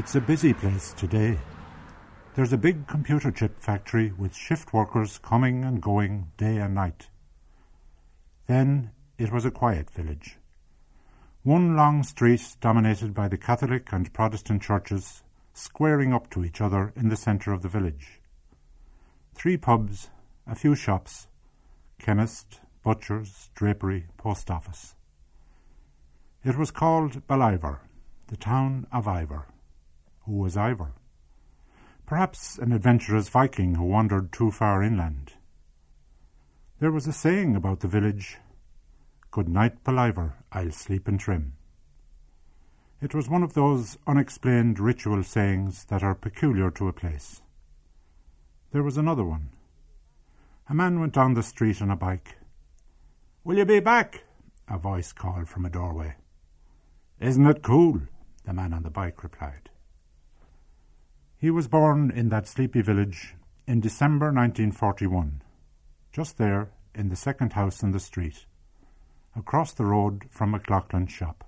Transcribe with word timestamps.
It's 0.00 0.14
a 0.14 0.20
busy 0.22 0.54
place 0.54 0.94
today. 0.94 1.36
There's 2.34 2.54
a 2.54 2.56
big 2.56 2.86
computer 2.86 3.30
chip 3.30 3.58
factory 3.58 4.12
with 4.16 4.34
shift 4.34 4.72
workers 4.72 5.18
coming 5.18 5.62
and 5.62 5.82
going 5.82 6.32
day 6.38 6.56
and 6.56 6.74
night. 6.74 7.10
Then 8.46 8.92
it 9.18 9.30
was 9.30 9.44
a 9.44 9.50
quiet 9.50 9.90
village. 9.90 10.38
One 11.42 11.76
long 11.76 12.02
street 12.02 12.56
dominated 12.62 13.12
by 13.12 13.28
the 13.28 13.36
Catholic 13.36 13.92
and 13.92 14.10
Protestant 14.10 14.62
churches 14.62 15.22
squaring 15.52 16.14
up 16.14 16.30
to 16.30 16.46
each 16.46 16.62
other 16.62 16.94
in 16.96 17.10
the 17.10 17.14
centre 17.14 17.52
of 17.52 17.60
the 17.60 17.68
village. 17.68 18.22
Three 19.34 19.58
pubs, 19.58 20.08
a 20.46 20.54
few 20.54 20.74
shops, 20.74 21.28
chemist, 21.98 22.60
butchers, 22.82 23.50
drapery, 23.54 24.06
post 24.16 24.50
office. 24.50 24.94
It 26.42 26.56
was 26.56 26.70
called 26.70 27.26
Ballivor, 27.26 27.80
the 28.28 28.38
town 28.38 28.86
of 28.90 29.06
Ivor. 29.06 29.49
Who 30.26 30.38
was 30.38 30.56
Ivor? 30.56 30.92
Perhaps 32.06 32.58
an 32.58 32.72
adventurous 32.72 33.28
Viking 33.28 33.76
who 33.76 33.84
wandered 33.84 34.32
too 34.32 34.50
far 34.50 34.82
inland. 34.82 35.34
There 36.78 36.92
was 36.92 37.06
a 37.06 37.12
saying 37.12 37.56
about 37.56 37.80
the 37.80 37.88
village 37.88 38.38
Good 39.30 39.48
night, 39.48 39.84
Ballivor, 39.84 40.32
I'll 40.50 40.72
sleep 40.72 41.08
in 41.08 41.16
trim. 41.16 41.52
It 43.00 43.14
was 43.14 43.28
one 43.28 43.44
of 43.44 43.54
those 43.54 43.96
unexplained 44.04 44.80
ritual 44.80 45.22
sayings 45.22 45.84
that 45.84 46.02
are 46.02 46.16
peculiar 46.16 46.70
to 46.72 46.88
a 46.88 46.92
place. 46.92 47.40
There 48.72 48.82
was 48.82 48.96
another 48.96 49.24
one. 49.24 49.50
A 50.68 50.74
man 50.74 50.98
went 50.98 51.14
down 51.14 51.34
the 51.34 51.44
street 51.44 51.80
on 51.80 51.90
a 51.90 51.96
bike. 51.96 52.38
Will 53.44 53.56
you 53.56 53.64
be 53.64 53.78
back? 53.78 54.24
A 54.68 54.78
voice 54.78 55.12
called 55.12 55.48
from 55.48 55.64
a 55.64 55.70
doorway. 55.70 56.16
Isn't 57.20 57.46
it 57.46 57.62
cool? 57.62 58.00
The 58.44 58.52
man 58.52 58.72
on 58.72 58.82
the 58.82 58.90
bike 58.90 59.22
replied. 59.22 59.70
He 61.40 61.50
was 61.50 61.68
born 61.68 62.10
in 62.10 62.28
that 62.28 62.46
sleepy 62.46 62.82
village 62.82 63.34
in 63.66 63.80
December 63.80 64.26
1941, 64.26 65.40
just 66.12 66.36
there 66.36 66.68
in 66.94 67.08
the 67.08 67.16
second 67.16 67.54
house 67.54 67.82
in 67.82 67.92
the 67.92 67.98
street, 67.98 68.44
across 69.34 69.72
the 69.72 69.86
road 69.86 70.26
from 70.28 70.52
McLaughlin's 70.52 71.12
shop. 71.12 71.44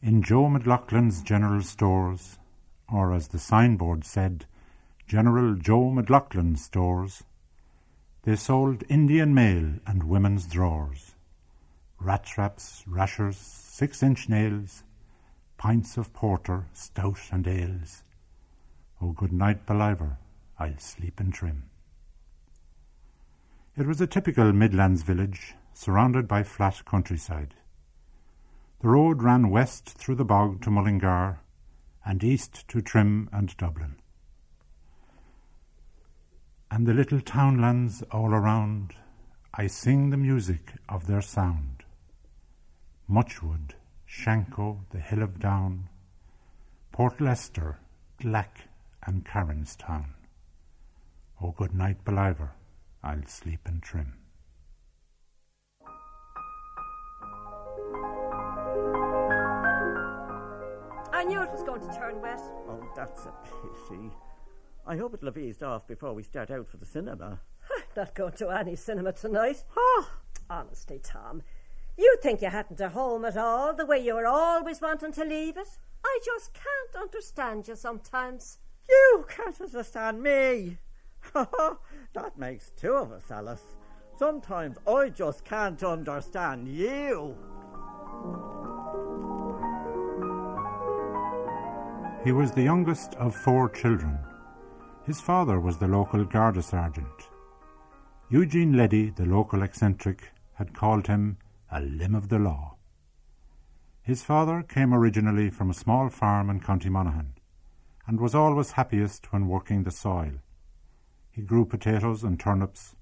In 0.00 0.22
Joe 0.22 0.48
McLaughlin's 0.48 1.20
General 1.20 1.60
Stores, 1.60 2.38
or 2.90 3.12
as 3.12 3.28
the 3.28 3.38
signboard 3.38 4.06
said, 4.06 4.46
General 5.06 5.54
Joe 5.56 5.90
McLaughlin 5.90 6.56
Stores, 6.56 7.24
they 8.22 8.36
sold 8.36 8.84
Indian 8.88 9.34
mail 9.34 9.74
and 9.86 10.04
women's 10.04 10.46
drawers, 10.46 11.14
rat 12.00 12.24
traps, 12.24 12.84
rashers, 12.86 13.36
six-inch 13.36 14.30
nails, 14.30 14.82
pints 15.62 15.96
of 15.96 16.12
porter, 16.12 16.66
stout 16.72 17.20
and 17.30 17.46
ales. 17.46 18.02
Oh, 19.00 19.12
good 19.12 19.32
night, 19.32 19.64
Ballivor, 19.64 20.16
I'll 20.58 20.76
sleep 20.78 21.20
in 21.20 21.30
trim. 21.30 21.70
It 23.76 23.86
was 23.86 24.00
a 24.00 24.08
typical 24.08 24.52
Midlands 24.52 25.04
village, 25.04 25.54
surrounded 25.72 26.26
by 26.26 26.42
flat 26.42 26.84
countryside. 26.84 27.54
The 28.80 28.88
road 28.88 29.22
ran 29.22 29.50
west 29.50 29.88
through 29.90 30.16
the 30.16 30.24
bog 30.24 30.62
to 30.62 30.70
Mullingar, 30.72 31.38
and 32.04 32.24
east 32.24 32.66
to 32.66 32.82
Trim 32.82 33.28
and 33.32 33.56
Dublin. 33.56 33.94
And 36.72 36.88
the 36.88 36.92
little 36.92 37.20
townlands 37.20 38.02
all 38.10 38.34
around, 38.34 38.94
I 39.54 39.68
sing 39.68 40.10
the 40.10 40.16
music 40.16 40.72
of 40.88 41.06
their 41.06 41.22
sound. 41.22 41.84
Muchwood, 43.06 43.76
Shanko, 44.12 44.80
the 44.90 44.98
Hill 44.98 45.22
of 45.22 45.40
Down, 45.40 45.88
Portlester, 46.92 47.76
Glack, 48.20 48.68
and 49.06 49.24
Town. 49.24 50.12
Oh, 51.40 51.54
good 51.56 51.74
night, 51.74 52.04
Ballivor, 52.04 52.50
I'll 53.02 53.26
sleep 53.26 53.60
in 53.66 53.80
trim. 53.80 54.12
I 61.12 61.24
knew 61.24 61.40
it 61.40 61.50
was 61.50 61.62
going 61.62 61.80
to 61.80 61.96
turn 61.96 62.20
wet. 62.20 62.40
Oh, 62.68 62.86
that's 62.94 63.24
a 63.24 63.32
pity. 63.44 64.10
I 64.86 64.96
hope 64.96 65.14
it'll 65.14 65.28
have 65.28 65.38
eased 65.38 65.62
off 65.62 65.86
before 65.86 66.12
we 66.12 66.22
start 66.22 66.50
out 66.50 66.68
for 66.68 66.76
the 66.76 66.86
cinema. 66.86 67.40
Not 67.96 68.14
going 68.14 68.34
to 68.34 68.50
any 68.50 68.76
cinema 68.76 69.12
tonight. 69.12 69.64
Oh, 69.74 70.10
Honestly, 70.50 71.00
Tom, 71.02 71.42
you 71.96 72.16
think 72.22 72.42
you 72.42 72.48
hadn't 72.48 72.80
a 72.80 72.88
home 72.88 73.24
at 73.24 73.36
all, 73.36 73.74
the 73.74 73.86
way 73.86 73.98
you 73.98 74.14
were 74.14 74.26
always 74.26 74.80
wanting 74.80 75.12
to 75.12 75.24
leave 75.24 75.56
it? 75.56 75.68
I 76.04 76.18
just 76.24 76.52
can't 76.54 77.02
understand 77.02 77.68
you 77.68 77.76
sometimes. 77.76 78.58
you 78.88 79.24
can't 79.28 79.60
understand 79.60 80.22
me. 80.22 80.78
that 81.34 82.36
makes 82.36 82.70
two 82.70 82.92
of 82.92 83.12
us, 83.12 83.30
Alice. 83.30 83.76
Sometimes 84.18 84.76
I 84.86 85.08
just 85.08 85.44
can't 85.44 85.82
understand 85.82 86.68
you. 86.68 87.36
He 92.24 92.32
was 92.32 92.52
the 92.52 92.62
youngest 92.62 93.14
of 93.14 93.34
four 93.34 93.68
children. 93.68 94.18
His 95.04 95.20
father 95.20 95.58
was 95.58 95.78
the 95.78 95.88
local 95.88 96.24
Garda 96.24 96.62
sergeant. 96.62 97.28
Eugene 98.30 98.76
Leddy, 98.76 99.10
the 99.10 99.26
local 99.26 99.62
eccentric, 99.62 100.30
had 100.54 100.72
called 100.72 101.08
him 101.08 101.36
a 101.72 101.80
limb 101.80 102.14
of 102.14 102.28
the 102.28 102.38
law. 102.38 102.76
His 104.02 104.22
father 104.22 104.62
came 104.62 104.92
originally 104.92 105.48
from 105.48 105.70
a 105.70 105.74
small 105.74 106.10
farm 106.10 106.50
in 106.50 106.60
County 106.60 106.90
Monaghan, 106.90 107.32
and 108.06 108.20
was 108.20 108.34
always 108.34 108.72
happiest 108.72 109.32
when 109.32 109.48
working 109.48 109.84
the 109.84 109.90
soil. 109.90 110.34
He 111.30 111.40
grew 111.40 111.64
potatoes 111.64 112.24
and 112.24 112.38
turnips, 112.38 112.94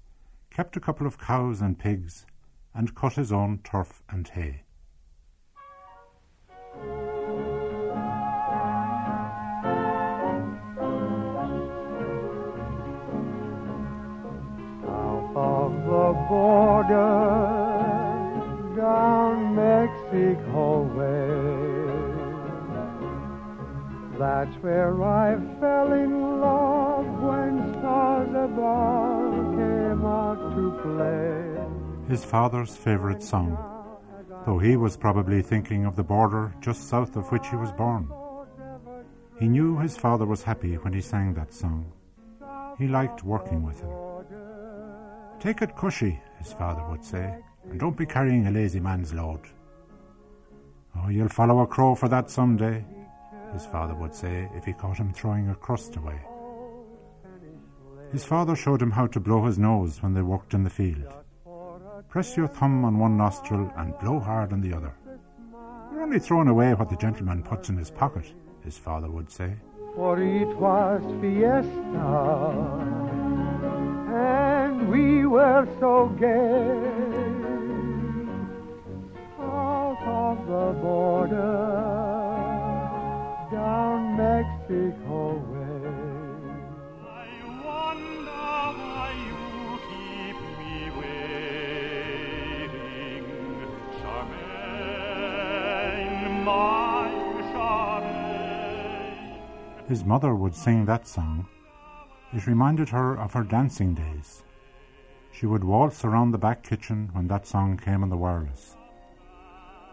kept 0.49 0.77
a 0.77 0.79
couple 0.79 1.05
of 1.05 1.17
cows 1.17 1.59
and 1.59 1.77
pigs, 1.77 2.25
and 2.73 2.95
cut 2.95 3.13
his 3.13 3.31
own 3.31 3.59
turf 3.63 4.03
and 4.09 4.27
hay. 4.27 4.63
That's 24.41 24.63
where 24.63 25.03
I 25.03 25.35
fell 25.59 25.93
in 25.93 26.41
love 26.41 27.05
when 27.21 27.73
stars 27.77 28.29
above 28.29 29.33
came 29.55 30.03
out 30.03 30.55
to 30.55 30.63
play. 30.81 32.09
His 32.09 32.25
father's 32.25 32.75
favourite 32.75 33.21
song, 33.21 33.55
though 34.47 34.57
he 34.57 34.77
was 34.77 34.97
probably 34.97 35.43
thinking 35.43 35.85
of 35.85 35.95
the 35.95 36.01
border 36.03 36.55
just 36.59 36.89
south 36.89 37.15
of 37.17 37.31
which 37.31 37.49
he 37.49 37.55
was 37.55 37.71
born. 37.73 38.11
He 39.39 39.47
knew 39.47 39.77
his 39.77 39.95
father 39.95 40.25
was 40.25 40.41
happy 40.41 40.73
when 40.73 40.93
he 40.93 41.01
sang 41.01 41.35
that 41.35 41.53
song. 41.53 41.91
He 42.79 42.87
liked 42.87 43.23
working 43.23 43.61
with 43.61 43.79
him. 43.79 43.91
Take 45.39 45.61
it 45.61 45.75
cushy, 45.75 46.19
his 46.39 46.51
father 46.51 46.83
would 46.89 47.05
say, 47.05 47.37
and 47.69 47.79
don't 47.79 47.95
be 47.95 48.07
carrying 48.07 48.47
a 48.47 48.51
lazy 48.51 48.79
man's 48.79 49.13
load. 49.13 49.41
Oh, 50.97 51.09
you'll 51.09 51.29
follow 51.29 51.59
a 51.59 51.67
crow 51.67 51.93
for 51.93 52.09
that 52.09 52.31
some 52.31 52.57
day, 52.57 52.83
his 53.53 53.65
father 53.65 53.93
would 53.95 54.13
say 54.13 54.49
if 54.55 54.65
he 54.65 54.73
caught 54.73 54.97
him 54.97 55.13
throwing 55.13 55.49
a 55.49 55.55
crust 55.55 55.95
away. 55.95 56.19
His 58.11 58.23
father 58.25 58.55
showed 58.55 58.81
him 58.81 58.91
how 58.91 59.07
to 59.07 59.19
blow 59.19 59.45
his 59.45 59.57
nose 59.57 60.01
when 60.03 60.13
they 60.13 60.21
worked 60.21 60.53
in 60.53 60.63
the 60.63 60.69
field. 60.69 61.13
Press 62.09 62.35
your 62.35 62.47
thumb 62.47 62.83
on 62.83 62.99
one 62.99 63.15
nostril 63.15 63.71
and 63.77 63.97
blow 63.99 64.19
hard 64.19 64.51
on 64.51 64.59
the 64.59 64.73
other. 64.73 64.93
You're 65.91 66.03
only 66.03 66.19
throwing 66.19 66.49
away 66.49 66.73
what 66.73 66.89
the 66.89 66.97
gentleman 66.97 67.41
puts 67.41 67.69
in 67.69 67.77
his 67.77 67.89
pocket, 67.89 68.33
his 68.63 68.77
father 68.77 69.09
would 69.09 69.31
say. 69.31 69.55
For 69.95 70.21
it 70.21 70.47
was 70.57 71.01
fiesta, 71.21 71.67
and 74.13 74.89
we 74.89 75.25
were 75.25 75.67
so 75.79 76.07
gay. 76.19 76.81
South 79.37 80.01
of 80.01 80.47
the 80.47 80.79
border, 80.81 82.00
down 83.71 84.03
Mexico 84.17 85.19
way. 85.51 85.93
I 87.23 87.27
wonder 87.67 88.49
why 88.79 89.09
you 89.29 89.43
keep 89.89 90.37
me 90.59 90.75
waiting, 90.99 92.05
Charmaine, 93.99 95.05
my 96.43 97.07
Charmaine. 97.51 99.39
His 99.87 100.01
mother 100.03 100.33
would 100.35 100.55
sing 100.55 100.79
that 100.85 101.07
song. 101.07 101.47
It 102.33 102.47
reminded 102.47 102.89
her 102.89 103.17
of 103.17 103.31
her 103.33 103.43
dancing 103.43 103.93
days. 103.93 104.43
She 105.31 105.45
would 105.45 105.63
waltz 105.63 106.03
around 106.03 106.31
the 106.31 106.37
back 106.37 106.61
kitchen 106.61 107.09
when 107.13 107.27
that 107.29 107.47
song 107.47 107.77
came 107.77 108.03
on 108.03 108.09
the 108.09 108.17
wireless. 108.17 108.75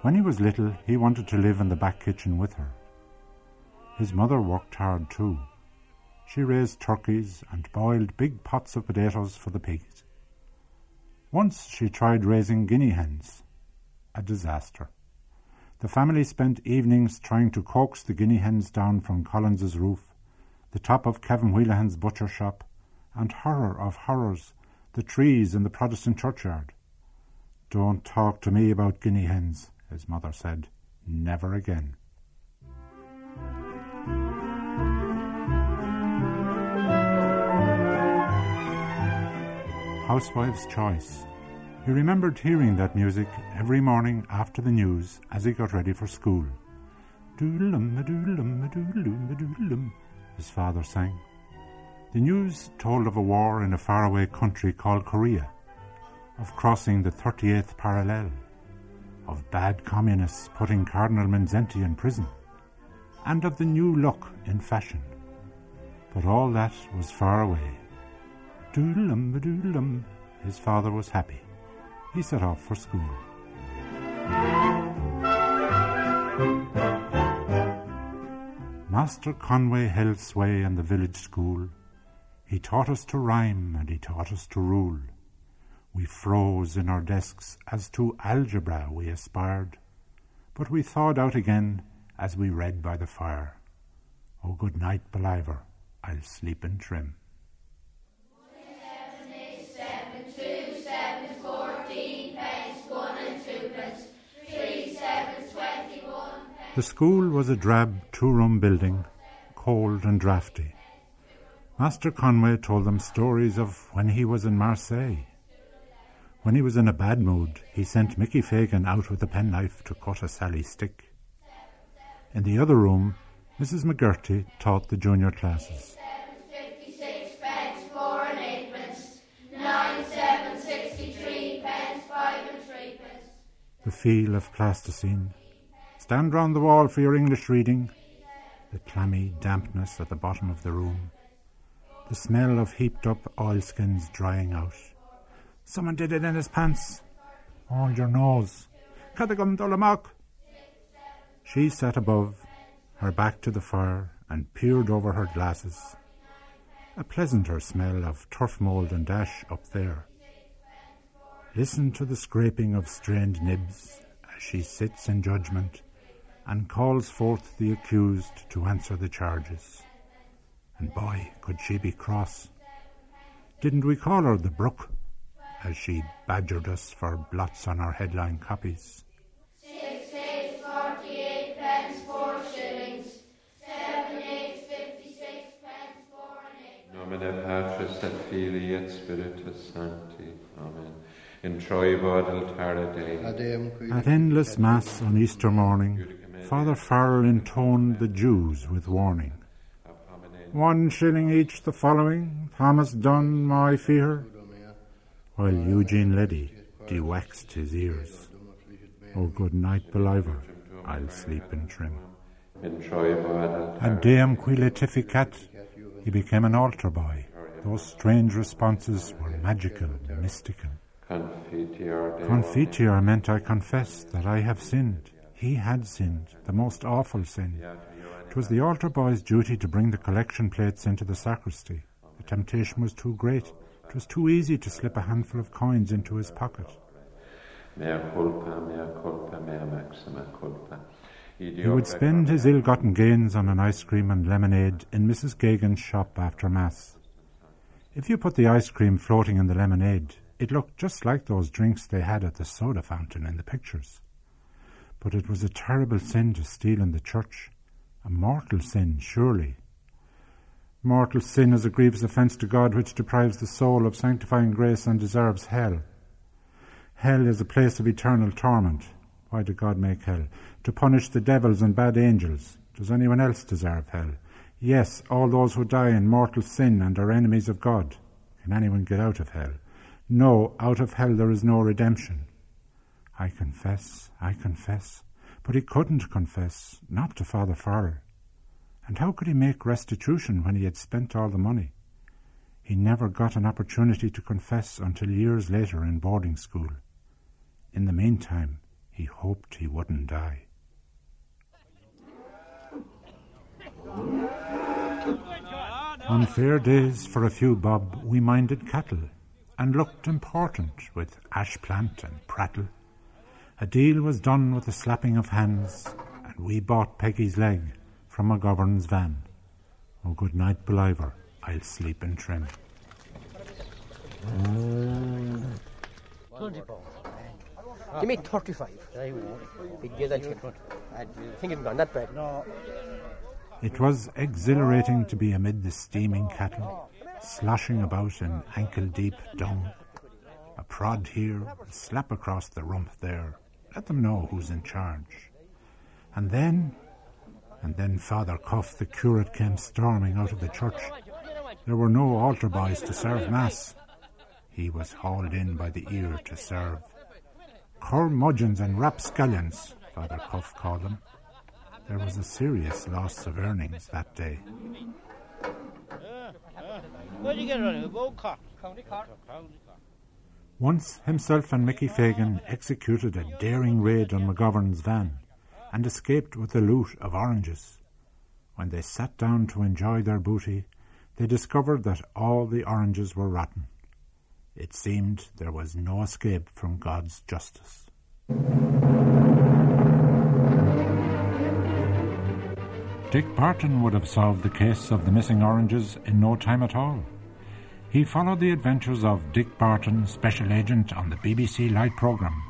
When 0.02 0.16
he 0.16 0.20
was 0.20 0.40
little, 0.40 0.74
he 0.84 0.96
wanted 0.96 1.28
to 1.28 1.38
live 1.38 1.60
in 1.60 1.68
the 1.68 1.76
back 1.76 2.00
kitchen 2.00 2.38
with 2.38 2.54
her. 2.54 2.70
His 3.98 4.12
mother 4.12 4.40
worked 4.40 4.76
hard 4.76 5.10
too. 5.10 5.40
She 6.24 6.44
raised 6.44 6.78
turkeys 6.78 7.42
and 7.50 7.70
boiled 7.72 8.16
big 8.16 8.44
pots 8.44 8.76
of 8.76 8.86
potatoes 8.86 9.36
for 9.36 9.50
the 9.50 9.58
pigs. 9.58 10.04
Once 11.32 11.66
she 11.66 11.88
tried 11.88 12.24
raising 12.24 12.64
guinea 12.64 12.90
hens. 12.90 13.42
A 14.14 14.22
disaster. 14.22 14.88
The 15.80 15.88
family 15.88 16.22
spent 16.22 16.60
evenings 16.64 17.18
trying 17.18 17.50
to 17.50 17.62
coax 17.62 18.04
the 18.04 18.14
guinea 18.14 18.36
hens 18.36 18.70
down 18.70 19.00
from 19.00 19.24
Collins's 19.24 19.76
roof, 19.76 20.14
the 20.70 20.78
top 20.78 21.04
of 21.04 21.20
Kevin 21.20 21.52
Wheelahan's 21.52 21.96
butcher 21.96 22.28
shop, 22.28 22.62
and 23.16 23.32
horror 23.32 23.80
of 23.80 23.96
horrors, 23.96 24.52
the 24.92 25.02
trees 25.02 25.56
in 25.56 25.64
the 25.64 25.70
Protestant 25.70 26.18
churchyard. 26.18 26.72
Don't 27.68 28.04
talk 28.04 28.40
to 28.42 28.52
me 28.52 28.70
about 28.70 29.00
guinea 29.00 29.26
hens, 29.26 29.70
his 29.90 30.08
mother 30.08 30.30
said. 30.30 30.68
Never 31.04 31.52
again. 31.52 31.96
Housewives' 40.08 40.64
Choice. 40.64 41.26
He 41.84 41.92
remembered 41.92 42.38
hearing 42.38 42.76
that 42.76 42.96
music 42.96 43.28
every 43.54 43.78
morning 43.78 44.26
after 44.30 44.62
the 44.62 44.70
news 44.70 45.20
as 45.32 45.44
he 45.44 45.52
got 45.52 45.74
ready 45.74 45.92
for 45.92 46.06
school. 46.06 46.46
Doodle-um, 47.36 47.94
doodle-um, 48.06 49.92
his 50.38 50.48
father 50.48 50.82
sang. 50.82 51.20
The 52.14 52.20
news 52.20 52.70
told 52.78 53.06
of 53.06 53.18
a 53.18 53.20
war 53.20 53.62
in 53.62 53.74
a 53.74 53.76
faraway 53.76 54.24
country 54.24 54.72
called 54.72 55.04
Korea, 55.04 55.46
of 56.38 56.56
crossing 56.56 57.02
the 57.02 57.10
38th 57.10 57.76
parallel, 57.76 58.30
of 59.26 59.50
bad 59.50 59.84
communists 59.84 60.48
putting 60.54 60.86
Cardinal 60.86 61.26
Mindszenty 61.26 61.84
in 61.84 61.94
prison, 61.94 62.26
and 63.26 63.44
of 63.44 63.58
the 63.58 63.66
new 63.66 63.94
look 63.94 64.26
in 64.46 64.58
fashion. 64.58 65.02
But 66.14 66.24
all 66.24 66.50
that 66.52 66.72
was 66.96 67.10
far 67.10 67.42
away. 67.42 67.76
Doodle-um, 68.78 70.04
his 70.44 70.56
father 70.56 70.92
was 70.92 71.08
happy. 71.08 71.40
He 72.14 72.22
set 72.22 72.42
off 72.42 72.60
for 72.60 72.76
school. 72.76 73.10
Master 78.88 79.32
Conway 79.32 79.88
held 79.88 80.20
sway 80.20 80.62
in 80.62 80.76
the 80.76 80.84
village 80.84 81.16
school. 81.16 81.68
He 82.44 82.60
taught 82.60 82.88
us 82.88 83.04
to 83.06 83.18
rhyme 83.18 83.76
and 83.76 83.90
he 83.90 83.98
taught 83.98 84.32
us 84.32 84.46
to 84.48 84.60
rule. 84.60 85.00
We 85.92 86.04
froze 86.04 86.76
in 86.76 86.88
our 86.88 87.00
desks 87.00 87.58
as 87.72 87.88
to 87.90 88.16
algebra 88.22 88.90
we 88.92 89.08
aspired, 89.08 89.76
but 90.54 90.70
we 90.70 90.82
thawed 90.82 91.18
out 91.18 91.34
again 91.34 91.82
as 92.16 92.36
we 92.36 92.50
read 92.50 92.80
by 92.80 92.96
the 92.96 93.08
fire. 93.08 93.56
Oh, 94.44 94.52
good 94.52 94.76
night, 94.76 95.10
Ballivor, 95.10 95.62
I'll 96.04 96.22
sleep 96.22 96.64
in 96.64 96.78
trim. 96.78 97.16
The 106.78 106.84
school 106.84 107.28
was 107.30 107.48
a 107.48 107.56
drab 107.56 108.02
two 108.12 108.30
room 108.30 108.60
building, 108.60 109.04
cold 109.56 110.04
and 110.04 110.20
draughty. 110.20 110.76
Master 111.76 112.12
Conway 112.12 112.56
told 112.56 112.84
them 112.84 113.00
stories 113.00 113.58
of 113.58 113.88
when 113.94 114.10
he 114.10 114.24
was 114.24 114.44
in 114.44 114.56
Marseille. 114.56 115.26
When 116.42 116.54
he 116.54 116.62
was 116.62 116.76
in 116.76 116.86
a 116.86 116.92
bad 116.92 117.20
mood, 117.20 117.58
he 117.72 117.82
sent 117.82 118.16
Mickey 118.16 118.40
Fagan 118.40 118.86
out 118.86 119.10
with 119.10 119.20
a 119.24 119.26
penknife 119.26 119.82
to 119.86 119.94
cut 119.96 120.22
a 120.22 120.28
Sally 120.28 120.62
stick. 120.62 121.12
In 122.32 122.44
the 122.44 122.60
other 122.60 122.76
room, 122.76 123.16
Mrs. 123.58 123.82
McGurty 123.84 124.46
taught 124.60 124.88
the 124.88 124.96
junior 124.96 125.32
classes. 125.32 125.96
The 133.84 133.90
feel 133.90 134.36
of 134.36 134.52
plasticine, 134.52 135.34
Stand 136.08 136.32
round 136.32 136.56
the 136.56 136.60
wall 136.60 136.88
for 136.88 137.02
your 137.02 137.14
English 137.14 137.50
reading. 137.50 137.90
The 138.72 138.78
clammy 138.78 139.34
dampness 139.40 140.00
at 140.00 140.08
the 140.08 140.16
bottom 140.16 140.48
of 140.48 140.62
the 140.62 140.72
room. 140.72 141.10
The 142.08 142.14
smell 142.14 142.58
of 142.58 142.72
heaped 142.72 143.06
up 143.06 143.30
oilskins 143.38 144.08
drying 144.14 144.54
out. 144.54 144.72
Someone 145.66 145.96
did 145.96 146.12
it 146.12 146.24
in 146.24 146.34
his 146.34 146.48
pants. 146.48 147.02
Hold 147.66 147.98
your 147.98 148.08
nose. 148.08 148.68
Cadagum 149.16 149.58
dolamak. 149.58 150.06
She 151.44 151.68
sat 151.68 151.98
above, 151.98 152.36
her 152.94 153.12
back 153.12 153.42
to 153.42 153.50
the 153.50 153.60
fire, 153.60 154.10
and 154.30 154.54
peered 154.54 154.88
over 154.88 155.12
her 155.12 155.28
glasses. 155.34 155.94
A 156.96 157.04
pleasanter 157.04 157.60
smell 157.60 158.02
of 158.06 158.26
turf 158.30 158.62
mould 158.62 158.92
and 158.92 159.10
ash 159.10 159.44
up 159.50 159.68
there. 159.72 160.06
Listen 161.54 161.92
to 161.92 162.06
the 162.06 162.16
scraping 162.16 162.74
of 162.74 162.88
strained 162.88 163.42
nibs 163.42 164.00
as 164.34 164.42
she 164.42 164.62
sits 164.62 165.10
in 165.10 165.20
judgment 165.20 165.82
and 166.48 166.68
calls 166.68 167.08
forth 167.10 167.56
the 167.58 167.72
accused 167.72 168.48
to 168.50 168.64
answer 168.64 168.96
the 168.96 169.08
charges. 169.08 169.82
And 170.78 170.92
boy, 170.94 171.30
could 171.40 171.60
she 171.60 171.78
be 171.78 171.92
cross. 171.92 172.48
Didn't 173.60 173.84
we 173.84 173.96
call 173.96 174.22
her 174.22 174.36
the 174.36 174.50
Brook, 174.50 174.88
as 175.64 175.76
she 175.76 176.02
badgered 176.26 176.68
us 176.68 176.90
for 176.90 177.16
blots 177.30 177.68
on 177.68 177.80
our 177.80 177.92
headline 177.92 178.38
copies? 178.38 179.04
Six 179.60 180.14
eight 180.14 180.60
forty-eight 180.62 181.58
pence, 181.58 182.00
four 182.06 182.40
shillings. 182.54 183.08
Seven 183.60 184.22
eight 184.22 184.68
fifty-six 184.68 185.54
pence, 185.62 186.06
four 186.10 186.38
and 186.48 186.64
eight. 186.64 186.94
Nomine 186.94 187.42
Patris 187.44 188.04
et 188.04 188.30
Filii 188.30 188.74
et 188.76 188.88
Spiritus 188.88 189.72
Sancti. 189.74 190.32
Amen. 190.58 190.94
Introibo 191.44 192.18
ad 192.18 192.34
altare 192.34 192.92
Dei. 192.94 193.90
At 193.90 194.06
endless 194.06 194.58
Mass 194.58 195.02
on 195.02 195.16
Easter 195.18 195.50
morning, 195.50 196.17
Father 196.48 196.74
Farrell 196.74 197.26
intoned 197.26 197.98
the 197.98 198.08
Jews 198.08 198.70
with 198.70 198.88
warning. 198.88 199.34
One 200.52 200.88
shilling 200.88 201.30
each 201.30 201.62
the 201.62 201.72
following, 201.72 202.48
Thomas 202.56 202.92
Dunn, 202.92 203.44
my 203.44 203.76
fear, 203.76 204.24
while 205.34 205.52
Eugene 205.52 206.16
Leddy 206.16 206.50
de-waxed 206.86 207.52
his 207.52 207.74
ears. 207.74 208.28
Oh, 209.14 209.26
good 209.26 209.52
night, 209.52 209.92
Ballivor, 209.92 210.40
I'll 210.86 211.10
sleep 211.10 211.52
in 211.52 211.66
trim. 211.66 211.92
Troibod 212.62 214.00
Deum 214.00 214.34
qui 214.34 214.56
letificat, 214.56 215.34
he 216.02 216.10
became 216.10 216.46
an 216.46 216.54
altar 216.54 216.88
boy. 216.88 217.26
Those 217.62 217.82
strange 217.82 218.34
responses 218.34 219.12
were 219.20 219.36
magical, 219.42 219.90
mystical. 220.18 220.70
Confiteor 221.06 222.18
Dei. 222.18 222.26
Confiteor 222.26 223.02
meant 223.02 223.28
I 223.28 223.38
confess 223.38 224.04
that 224.04 224.24
I 224.24 224.40
have 224.40 224.62
sinned. 224.62 225.10
He 225.38 225.54
had 225.54 225.86
sinned, 225.86 226.34
the 226.46 226.52
most 226.52 226.84
awful 226.84 227.24
sin. 227.24 227.62
It 228.28 228.34
was 228.34 228.48
the 228.48 228.58
altar 228.58 228.88
boy's 228.88 229.22
duty 229.22 229.56
to 229.58 229.68
bring 229.68 229.92
the 229.92 229.96
collection 229.96 230.50
plates 230.50 230.84
into 230.84 231.04
the 231.04 231.14
sacristy. 231.14 231.84
The 232.16 232.24
temptation 232.24 232.82
was 232.82 232.92
too 232.92 233.14
great. 233.14 233.52
It 233.88 233.94
was 233.94 234.04
too 234.04 234.28
easy 234.28 234.58
to 234.58 234.68
slip 234.68 234.96
a 234.96 235.02
handful 235.02 235.40
of 235.40 235.52
coins 235.52 235.92
into 235.92 236.16
his 236.16 236.32
pocket. 236.32 236.66
Mea 237.76 238.00
culpa, 238.12 238.60
mea 238.62 238.92
culpa, 239.00 239.40
mea 239.40 239.64
maxima 239.70 240.26
culpa. 240.40 240.80
He 241.38 241.68
would 241.68 241.86
spend 241.86 242.28
his 242.28 242.44
ill 242.44 242.60
gotten 242.60 242.92
gains 242.92 243.36
on 243.36 243.48
an 243.48 243.60
ice 243.60 243.84
cream 243.84 244.10
and 244.10 244.26
lemonade 244.26 244.86
in 244.92 245.06
Mrs. 245.06 245.38
Gagan's 245.38 245.78
shop 245.78 246.18
after 246.18 246.48
Mass. 246.48 246.98
If 247.94 248.10
you 248.10 248.18
put 248.18 248.34
the 248.34 248.48
ice 248.48 248.70
cream 248.70 248.98
floating 248.98 249.36
in 249.36 249.46
the 249.46 249.54
lemonade, 249.54 250.16
it 250.40 250.50
looked 250.50 250.76
just 250.76 251.04
like 251.04 251.26
those 251.26 251.48
drinks 251.48 251.86
they 251.86 252.00
had 252.00 252.24
at 252.24 252.34
the 252.34 252.44
soda 252.44 252.82
fountain 252.82 253.24
in 253.24 253.36
the 253.36 253.44
pictures. 253.44 254.00
But 255.00 255.14
it 255.14 255.28
was 255.28 255.44
a 255.44 255.48
terrible 255.48 255.98
sin 255.98 256.34
to 256.34 256.44
steal 256.44 256.80
in 256.80 256.92
the 256.92 257.00
church. 257.00 257.50
A 258.04 258.10
mortal 258.10 258.60
sin, 258.60 258.98
surely. 259.00 259.56
Mortal 260.82 261.20
sin 261.20 261.52
is 261.52 261.64
a 261.64 261.70
grievous 261.70 262.02
offence 262.02 262.36
to 262.36 262.46
God 262.46 262.74
which 262.74 262.94
deprives 262.94 263.38
the 263.38 263.46
soul 263.46 263.86
of 263.86 263.96
sanctifying 263.96 264.52
grace 264.52 264.86
and 264.86 264.98
deserves 264.98 265.46
hell. 265.46 265.82
Hell 266.94 267.26
is 267.26 267.40
a 267.40 267.44
place 267.44 267.78
of 267.78 267.86
eternal 267.86 268.32
torment. 268.32 268.84
Why 269.30 269.42
did 269.42 269.56
God 269.56 269.78
make 269.78 270.02
hell? 270.04 270.26
To 270.64 270.72
punish 270.72 271.08
the 271.08 271.20
devils 271.20 271.62
and 271.62 271.74
bad 271.74 271.96
angels. 271.96 272.58
Does 272.74 272.90
anyone 272.90 273.20
else 273.20 273.44
deserve 273.44 273.88
hell? 273.88 274.12
Yes, 274.60 275.02
all 275.10 275.28
those 275.28 275.54
who 275.54 275.64
die 275.64 275.90
in 275.90 276.08
mortal 276.08 276.42
sin 276.42 276.82
and 276.82 276.98
are 276.98 277.12
enemies 277.12 277.48
of 277.48 277.60
God. 277.60 277.96
Can 278.42 278.52
anyone 278.52 278.84
get 278.84 279.00
out 279.00 279.20
of 279.20 279.28
hell? 279.28 279.52
No, 280.08 280.54
out 280.58 280.80
of 280.80 280.94
hell 280.94 281.14
there 281.14 281.30
is 281.30 281.44
no 281.44 281.60
redemption. 281.60 282.24
I 283.18 283.30
confess, 283.30 284.10
I 284.20 284.32
confess. 284.32 285.02
But 285.42 285.54
he 285.54 285.60
couldn't 285.60 286.10
confess, 286.10 286.78
not 286.88 287.16
to 287.16 287.24
Father 287.24 287.54
Farrell. 287.54 287.94
And 288.86 288.98
how 288.98 289.12
could 289.12 289.26
he 289.26 289.34
make 289.34 289.66
restitution 289.66 290.44
when 290.44 290.54
he 290.54 290.64
had 290.64 290.76
spent 290.76 291.16
all 291.16 291.28
the 291.28 291.38
money? 291.38 291.72
He 292.62 292.74
never 292.74 293.08
got 293.08 293.34
an 293.34 293.46
opportunity 293.46 294.10
to 294.10 294.22
confess 294.22 294.78
until 294.78 295.10
years 295.10 295.50
later 295.50 295.82
in 295.82 295.98
boarding 295.98 296.36
school. 296.36 296.68
In 297.72 297.86
the 297.86 297.92
meantime, 297.92 298.60
he 298.90 299.04
hoped 299.04 299.56
he 299.56 299.66
wouldn't 299.66 300.06
die. 300.06 300.44
On 306.08 306.26
fair 306.26 306.58
days 306.58 307.06
for 307.06 307.24
a 307.24 307.30
few 307.30 307.56
bob 307.56 308.02
we 308.04 308.20
minded 308.20 308.68
cattle 308.68 309.10
and 309.58 309.74
looked 309.74 310.06
important 310.06 310.94
with 310.94 311.20
ash 311.32 311.60
plant 311.62 312.04
and 312.04 312.26
prattle. 312.26 312.68
A 313.60 313.66
deal 313.66 314.02
was 314.02 314.20
done 314.20 314.54
with 314.54 314.68
a 314.68 314.72
slapping 314.72 315.16
of 315.16 315.30
hands, 315.30 315.88
and 316.24 316.38
we 316.38 316.60
bought 316.60 316.96
Peggy's 316.96 317.36
leg 317.36 317.60
from 318.06 318.30
a 318.30 318.38
McGovern's 318.38 318.86
van. 318.86 319.16
Oh, 320.04 320.12
good 320.12 320.32
night, 320.32 320.64
Ballivor. 320.64 321.10
I'll 321.42 321.60
sleep 321.62 322.04
in 322.04 322.14
trim. 322.14 322.46
Give 327.98 328.08
me 328.08 328.16
35. 328.16 328.68
I 328.96 329.10
won't. 329.10 329.82
Big 329.82 329.90
I'll 329.92 330.08
take 330.08 330.26
it. 330.26 330.54
I 330.96 331.04
think 331.40 331.52
it's 331.52 331.62
gone 331.62 331.78
that 331.78 331.92
bad. 331.92 332.14
No. 332.14 332.44
It 333.60 333.80
was 333.80 334.08
exhilarating 334.14 335.04
to 335.06 335.16
be 335.16 335.32
amid 335.32 335.64
the 335.64 335.72
steaming 335.72 336.28
cattle, 336.28 336.90
sloshing 337.20 337.82
about 337.82 338.22
in 338.22 338.40
ankle 338.54 338.86
deep 338.86 339.16
dung. 339.36 339.68
A 340.58 340.62
prod 340.62 341.08
here, 341.08 341.42
a 341.42 341.72
slap 341.72 342.12
across 342.12 342.48
the 342.48 342.62
rump 342.62 342.92
there. 343.00 343.34
Let 343.74 343.86
them 343.86 344.02
know 344.02 344.28
who's 344.30 344.50
in 344.50 344.62
charge. 344.62 345.30
And 346.14 346.30
then, 346.30 346.74
and 347.62 347.76
then 347.76 347.98
Father 347.98 348.38
Cuff, 348.38 348.78
the 348.78 348.86
curate, 348.86 349.32
came 349.32 349.56
storming 349.56 350.16
out 350.16 350.32
of 350.32 350.40
the 350.40 350.48
church. 350.48 350.80
There 351.66 351.76
were 351.76 351.88
no 351.88 352.16
altar 352.16 352.48
boys 352.48 352.80
to 352.82 352.92
serve 352.92 353.30
Mass. 353.30 353.74
He 354.50 354.70
was 354.70 354.92
hauled 354.92 355.34
in 355.34 355.54
by 355.54 355.70
the 355.70 355.86
ear 355.90 356.18
to 356.24 356.36
serve. 356.36 356.78
Curmudgeons 357.80 358.60
and 358.60 358.78
rapscallions, 358.78 359.74
Father 359.94 360.18
Cuff 360.30 360.54
called 360.56 360.82
them. 360.82 360.98
There 361.88 361.98
was 361.98 362.16
a 362.16 362.24
serious 362.24 362.88
loss 362.88 363.26
of 363.26 363.38
earnings 363.38 363.88
that 363.92 364.14
day. 364.14 364.38
Where'd 367.20 367.38
you 367.38 367.46
get 367.46 367.60
it 367.60 367.66
on? 367.66 367.90
Old 367.94 368.16
Cork. 368.16 368.38
County 368.60 368.82
Cork. 368.88 369.08
Once 370.60 370.98
himself 371.06 371.52
and 371.52 371.64
Mickey 371.64 371.86
Fagan 371.86 372.40
executed 372.48 373.16
a 373.16 373.24
daring 373.38 373.80
raid 373.80 374.12
on 374.12 374.26
McGovern's 374.26 374.80
van 374.80 375.20
and 375.72 375.86
escaped 375.86 376.36
with 376.36 376.50
the 376.50 376.60
loot 376.60 376.98
of 377.00 377.14
oranges. 377.14 377.78
When 378.56 378.70
they 378.70 378.82
sat 378.82 379.16
down 379.16 379.46
to 379.48 379.62
enjoy 379.62 380.02
their 380.02 380.18
booty, 380.18 380.64
they 381.14 381.28
discovered 381.28 381.84
that 381.84 382.00
all 382.16 382.44
the 382.44 382.64
oranges 382.64 383.14
were 383.14 383.28
rotten. 383.28 383.68
It 384.56 384.74
seemed 384.74 385.28
there 385.36 385.52
was 385.52 385.76
no 385.76 386.02
escape 386.02 386.48
from 386.48 386.78
God's 386.78 387.20
justice. 387.28 387.86
Dick 393.12 393.36
Barton 393.36 393.80
would 393.84 393.94
have 393.94 394.08
solved 394.08 394.42
the 394.42 394.50
case 394.50 394.90
of 394.90 395.04
the 395.04 395.12
missing 395.12 395.40
oranges 395.40 395.98
in 396.04 396.18
no 396.18 396.34
time 396.34 396.64
at 396.64 396.74
all. 396.74 397.04
He 397.90 398.04
followed 398.04 398.40
the 398.40 398.50
adventures 398.50 399.02
of 399.02 399.32
Dick 399.32 399.56
Barton, 399.56 400.06
special 400.06 400.52
agent 400.52 400.92
on 400.92 401.08
the 401.08 401.16
BBC 401.16 401.72
Light 401.72 401.96
programme. 401.96 402.42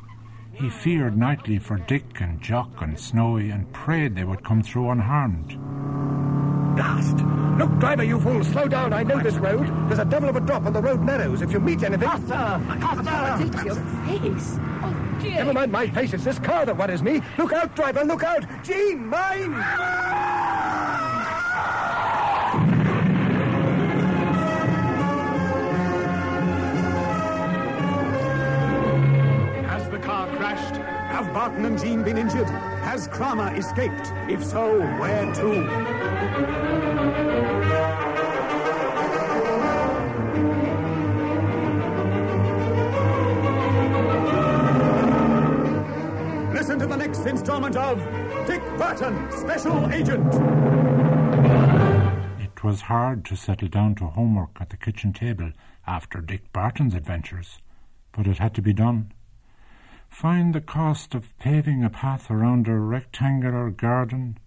He 0.51 0.69
feared 0.69 1.17
nightly 1.17 1.59
for 1.59 1.77
Dick 1.77 2.19
and 2.19 2.41
Jock 2.41 2.81
and 2.81 2.99
Snowy 2.99 3.49
and 3.49 3.71
prayed 3.71 4.15
they 4.15 4.25
would 4.25 4.43
come 4.43 4.61
through 4.61 4.89
unharmed. 4.89 5.57
Blast! 6.75 7.17
Look, 7.57 7.79
driver, 7.79 8.03
you 8.03 8.19
fool, 8.19 8.43
slow 8.43 8.67
down. 8.67 8.91
I 8.91 9.03
know 9.03 9.19
this 9.19 9.35
road. 9.35 9.67
There's 9.87 9.99
a 9.99 10.05
devil 10.05 10.27
of 10.27 10.35
a 10.35 10.41
drop 10.41 10.65
and 10.65 10.75
the 10.75 10.81
road 10.81 11.01
narrows. 11.01 11.41
If 11.41 11.53
you 11.53 11.61
meet 11.61 11.83
anything. 11.83 12.09
Costa! 12.09 12.61
Costa! 12.81 13.37
It's 13.39 13.63
your 13.63 13.75
face. 13.75 14.57
Oh, 14.81 15.17
dear. 15.21 15.35
Never 15.35 15.53
mind 15.53 15.71
my 15.71 15.87
face, 15.87 16.13
it's 16.13 16.25
this 16.25 16.39
car 16.39 16.65
that 16.65 16.77
worries 16.77 17.01
me. 17.01 17.21
Look 17.37 17.53
out, 17.53 17.75
driver, 17.77 18.03
look 18.03 18.23
out! 18.23 18.45
Jean, 18.63 19.07
mine! 19.07 19.53
Have 31.19 31.33
Barton 31.33 31.65
and 31.65 31.77
Jean 31.77 32.01
been 32.01 32.17
injured? 32.17 32.47
Has 32.47 33.09
Kramer 33.09 33.53
escaped? 33.53 34.13
If 34.29 34.41
so, 34.41 34.79
where 34.79 35.25
to? 35.33 35.49
Listen 46.53 46.79
to 46.79 46.87
the 46.87 46.95
next 46.95 47.25
installment 47.25 47.75
of 47.75 47.97
Dick 48.47 48.61
Barton, 48.77 49.29
Special 49.29 49.91
Agent. 49.91 50.33
It 52.41 52.63
was 52.63 52.83
hard 52.83 53.25
to 53.25 53.35
settle 53.35 53.67
down 53.67 53.95
to 53.95 54.05
homework 54.05 54.51
at 54.61 54.69
the 54.69 54.77
kitchen 54.77 55.11
table 55.11 55.51
after 55.85 56.21
Dick 56.21 56.53
Barton's 56.53 56.93
adventures, 56.93 57.59
but 58.13 58.25
it 58.25 58.37
had 58.37 58.55
to 58.55 58.61
be 58.61 58.71
done. 58.71 59.11
Find 60.09 60.53
the 60.53 60.59
cost 60.59 61.15
of 61.15 61.37
paving 61.39 61.83
a 61.83 61.89
path 61.89 62.29
around 62.29 62.67
a 62.67 62.77
rectangular 62.77 63.69
garden. 63.69 64.37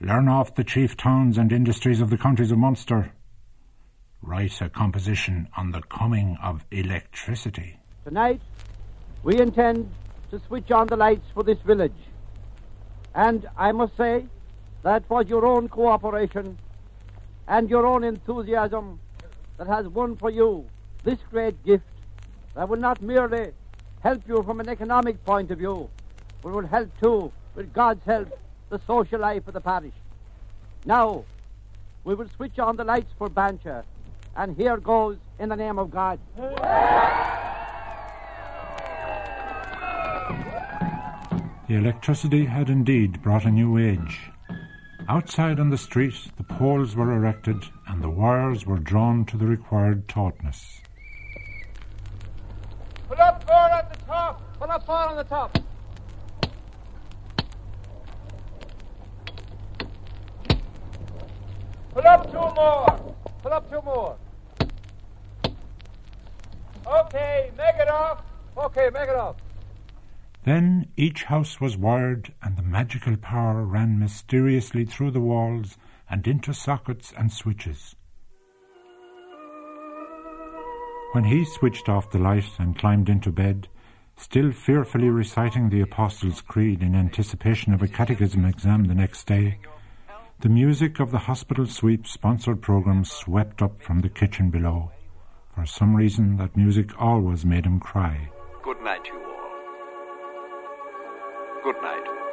Learn 0.00 0.28
off 0.28 0.54
the 0.54 0.64
chief 0.64 0.96
towns 0.96 1.36
and 1.36 1.52
industries 1.52 2.00
of 2.00 2.08
the 2.08 2.16
counties 2.16 2.50
of 2.50 2.58
Munster. 2.58 3.12
Write 4.22 4.60
a 4.62 4.70
composition 4.70 5.48
on 5.56 5.72
the 5.72 5.82
coming 5.82 6.38
of 6.42 6.64
electricity. 6.70 7.78
Tonight, 8.04 8.40
we 9.22 9.38
intend 9.38 9.90
to 10.30 10.40
switch 10.46 10.70
on 10.70 10.86
the 10.86 10.96
lights 10.96 11.26
for 11.34 11.42
this 11.42 11.58
village. 11.66 12.00
And 13.14 13.46
I 13.58 13.72
must 13.72 13.96
say 13.96 14.26
that 14.84 15.08
was 15.10 15.28
your 15.28 15.44
own 15.44 15.68
cooperation 15.68 16.56
and 17.46 17.68
your 17.68 17.86
own 17.86 18.04
enthusiasm 18.04 19.00
that 19.58 19.66
has 19.66 19.86
won 19.88 20.16
for 20.16 20.30
you 20.30 20.66
this 21.04 21.18
great 21.30 21.62
gift 21.64 21.84
that 22.54 22.68
will 22.68 22.78
not 22.78 23.02
merely 23.02 23.52
help 24.00 24.22
you 24.28 24.42
from 24.42 24.60
an 24.60 24.68
economic 24.68 25.24
point 25.24 25.50
of 25.50 25.58
view, 25.58 25.88
but 26.42 26.52
will 26.52 26.66
help 26.66 26.90
too, 27.00 27.32
with 27.54 27.72
God's 27.72 28.04
help, 28.04 28.28
the 28.70 28.80
social 28.86 29.20
life 29.20 29.46
of 29.48 29.54
the 29.54 29.60
parish. 29.60 29.94
Now, 30.84 31.24
we 32.04 32.14
will 32.14 32.28
switch 32.36 32.58
on 32.58 32.76
the 32.76 32.84
lights 32.84 33.12
for 33.18 33.28
Bancher, 33.28 33.84
and 34.36 34.56
here 34.56 34.76
goes 34.76 35.16
in 35.38 35.48
the 35.48 35.56
name 35.56 35.78
of 35.78 35.90
God. 35.90 36.18
The 41.68 41.74
electricity 41.74 42.46
had 42.46 42.70
indeed 42.70 43.22
brought 43.22 43.44
a 43.44 43.50
new 43.50 43.76
age. 43.76 44.30
Outside 45.06 45.60
on 45.60 45.70
the 45.70 45.78
street, 45.78 46.14
the 46.36 46.44
poles 46.44 46.96
were 46.96 47.12
erected 47.12 47.62
and 47.86 48.02
the 48.02 48.10
wires 48.10 48.64
were 48.64 48.78
drawn 48.78 49.24
to 49.26 49.36
the 49.36 49.46
required 49.46 50.08
tautness. 50.08 50.80
Up 53.50 53.72
at 53.72 53.92
the 53.92 54.04
top. 54.04 54.42
Pull 54.58 54.70
up 54.70 54.88
on 54.88 55.16
the 55.16 55.24
top. 55.24 55.58
Pull 61.94 62.06
up 62.06 62.30
two 62.30 62.54
more. 62.54 63.14
Pull 63.42 63.52
up 63.52 63.70
two 63.70 63.82
more. 63.82 64.16
Okay, 66.86 67.50
make 67.56 67.74
it 67.76 67.88
off. 67.88 68.22
Okay, 68.56 68.90
make 68.92 69.08
it 69.08 69.16
off. 69.16 69.36
Then 70.44 70.88
each 70.96 71.24
house 71.24 71.60
was 71.60 71.76
wired, 71.76 72.32
and 72.42 72.56
the 72.56 72.62
magical 72.62 73.16
power 73.16 73.64
ran 73.64 73.98
mysteriously 73.98 74.84
through 74.84 75.12
the 75.12 75.20
walls 75.20 75.76
and 76.10 76.26
into 76.26 76.52
sockets 76.52 77.12
and 77.16 77.32
switches. 77.32 77.94
When 81.12 81.24
he 81.24 81.44
switched 81.44 81.88
off 81.88 82.10
the 82.10 82.18
light 82.18 82.50
and 82.58 82.78
climbed 82.78 83.08
into 83.08 83.32
bed, 83.32 83.68
still 84.16 84.52
fearfully 84.52 85.08
reciting 85.08 85.70
the 85.70 85.80
Apostles' 85.80 86.42
Creed 86.42 86.82
in 86.82 86.94
anticipation 86.94 87.72
of 87.72 87.82
a 87.82 87.88
catechism 87.88 88.44
exam 88.44 88.84
the 88.84 88.94
next 88.94 89.26
day, 89.26 89.58
the 90.40 90.50
music 90.50 91.00
of 91.00 91.10
the 91.10 91.18
hospital 91.18 91.66
sweep 91.66 92.06
sponsored 92.06 92.60
program 92.60 93.04
swept 93.04 93.62
up 93.62 93.80
from 93.80 94.00
the 94.00 94.08
kitchen 94.08 94.50
below. 94.50 94.92
For 95.54 95.64
some 95.64 95.96
reason, 95.96 96.36
that 96.36 96.56
music 96.56 96.90
always 97.00 97.44
made 97.44 97.64
him 97.64 97.80
cry. 97.80 98.28
Good 98.62 98.80
night, 98.82 99.06
you 99.06 99.18
all. 99.18 99.50
Good 101.64 101.82
night. 101.82 102.27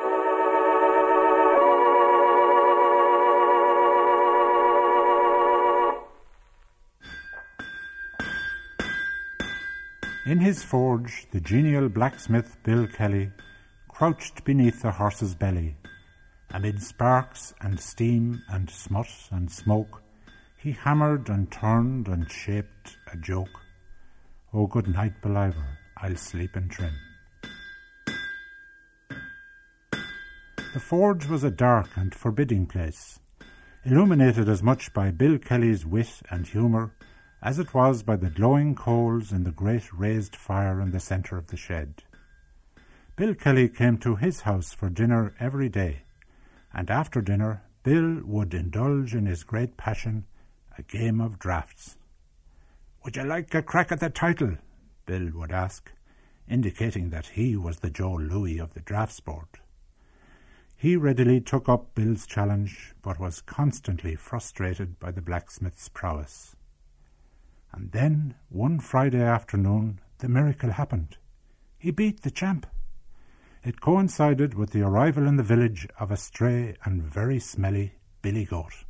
In 10.25 10.39
his 10.39 10.63
forge, 10.63 11.27
the 11.29 11.39
genial 11.39 11.87
blacksmith 11.87 12.57
Bill 12.63 12.87
Kelly 12.87 13.29
crouched 13.87 14.43
beneath 14.43 14.81
the 14.81 14.89
horse's 14.91 15.35
belly. 15.35 15.75
Amid 16.49 16.81
sparks 16.81 17.53
and 17.61 17.79
steam 17.79 18.41
and 18.49 18.67
smut 18.67 19.07
and 19.29 19.51
smoke, 19.51 20.01
he 20.57 20.71
hammered 20.71 21.29
and 21.29 21.51
turned 21.51 22.07
and 22.07 22.31
shaped 22.31 22.97
a 23.13 23.17
joke. 23.17 23.61
Oh, 24.51 24.65
good 24.65 24.87
night, 24.87 25.21
Ballivor, 25.21 25.77
I'll 25.97 26.15
sleep 26.15 26.57
in 26.57 26.69
trim. 26.69 26.93
The 30.73 30.79
forge 30.79 31.27
was 31.27 31.43
a 31.43 31.51
dark 31.51 31.89
and 31.95 32.15
forbidding 32.15 32.65
place. 32.65 33.19
illuminated 33.83 34.49
as 34.49 34.63
much 34.63 34.91
by 34.91 35.11
Bill 35.11 35.37
Kelly's 35.37 35.85
wit 35.85 36.23
and 36.31 36.47
humour 36.47 36.95
as 37.41 37.59
it 37.59 37.73
was 37.73 38.03
by 38.03 38.15
the 38.15 38.29
glowing 38.29 38.75
coals 38.75 39.31
in 39.31 39.43
the 39.43 39.51
great 39.51 39.91
raised 39.93 40.35
fire 40.35 40.81
in 40.81 40.91
the 40.91 40.99
centre 40.99 41.37
of 41.37 41.47
the 41.47 41.57
shed. 41.57 42.03
Bill 43.15 43.33
Kelly 43.33 43.69
came 43.69 43.97
to 43.99 44.15
his 44.15 44.41
house 44.41 44.73
for 44.73 44.89
dinner 44.89 45.33
every 45.39 45.69
day, 45.69 46.03
and 46.73 46.89
after 46.89 47.21
dinner 47.21 47.63
Bill 47.83 48.21
would 48.23 48.53
indulge 48.53 49.13
in 49.13 49.25
his 49.25 49.43
great 49.43 49.77
passion, 49.77 50.25
a 50.77 50.81
game 50.81 51.21
of 51.21 51.39
draughts. 51.39 51.97
Would 53.03 53.15
you 53.15 53.23
like 53.23 53.53
a 53.53 53.61
crack 53.61 53.91
at 53.91 53.99
the 53.99 54.09
title? 54.09 54.57
Bill 55.05 55.29
would 55.35 55.51
ask, 55.51 55.91
indicating 56.49 57.11
that 57.11 57.27
he 57.27 57.55
was 57.55 57.79
the 57.79 57.89
Joe 57.89 58.13
Louis 58.13 58.57
of 58.59 58.73
the 58.73 58.79
draft 58.79 59.13
sport. 59.13 59.59
He 60.75 60.95
readily 60.97 61.39
took 61.39 61.69
up 61.69 61.95
Bill's 61.95 62.27
challenge, 62.27 62.93
but 63.01 63.19
was 63.19 63.41
constantly 63.41 64.15
frustrated 64.15 64.99
by 64.99 65.11
the 65.11 65.21
blacksmith's 65.21 65.87
prowess. 65.87 66.54
And 67.75 67.91
then, 67.91 68.35
one 68.47 68.79
Friday 68.79 69.21
afternoon, 69.21 69.99
the 70.19 70.29
miracle 70.29 70.71
happened. 70.71 71.17
He 71.77 71.91
beat 71.91 72.21
the 72.21 72.31
champ. 72.31 72.65
It 73.65 73.81
coincided 73.81 74.53
with 74.53 74.71
the 74.71 74.81
arrival 74.81 75.27
in 75.27 75.35
the 75.35 75.43
village 75.43 75.85
of 75.99 76.09
a 76.09 76.15
stray 76.15 76.77
and 76.85 77.03
very 77.03 77.37
smelly 77.37 77.95
billy 78.21 78.45
goat. 78.45 78.85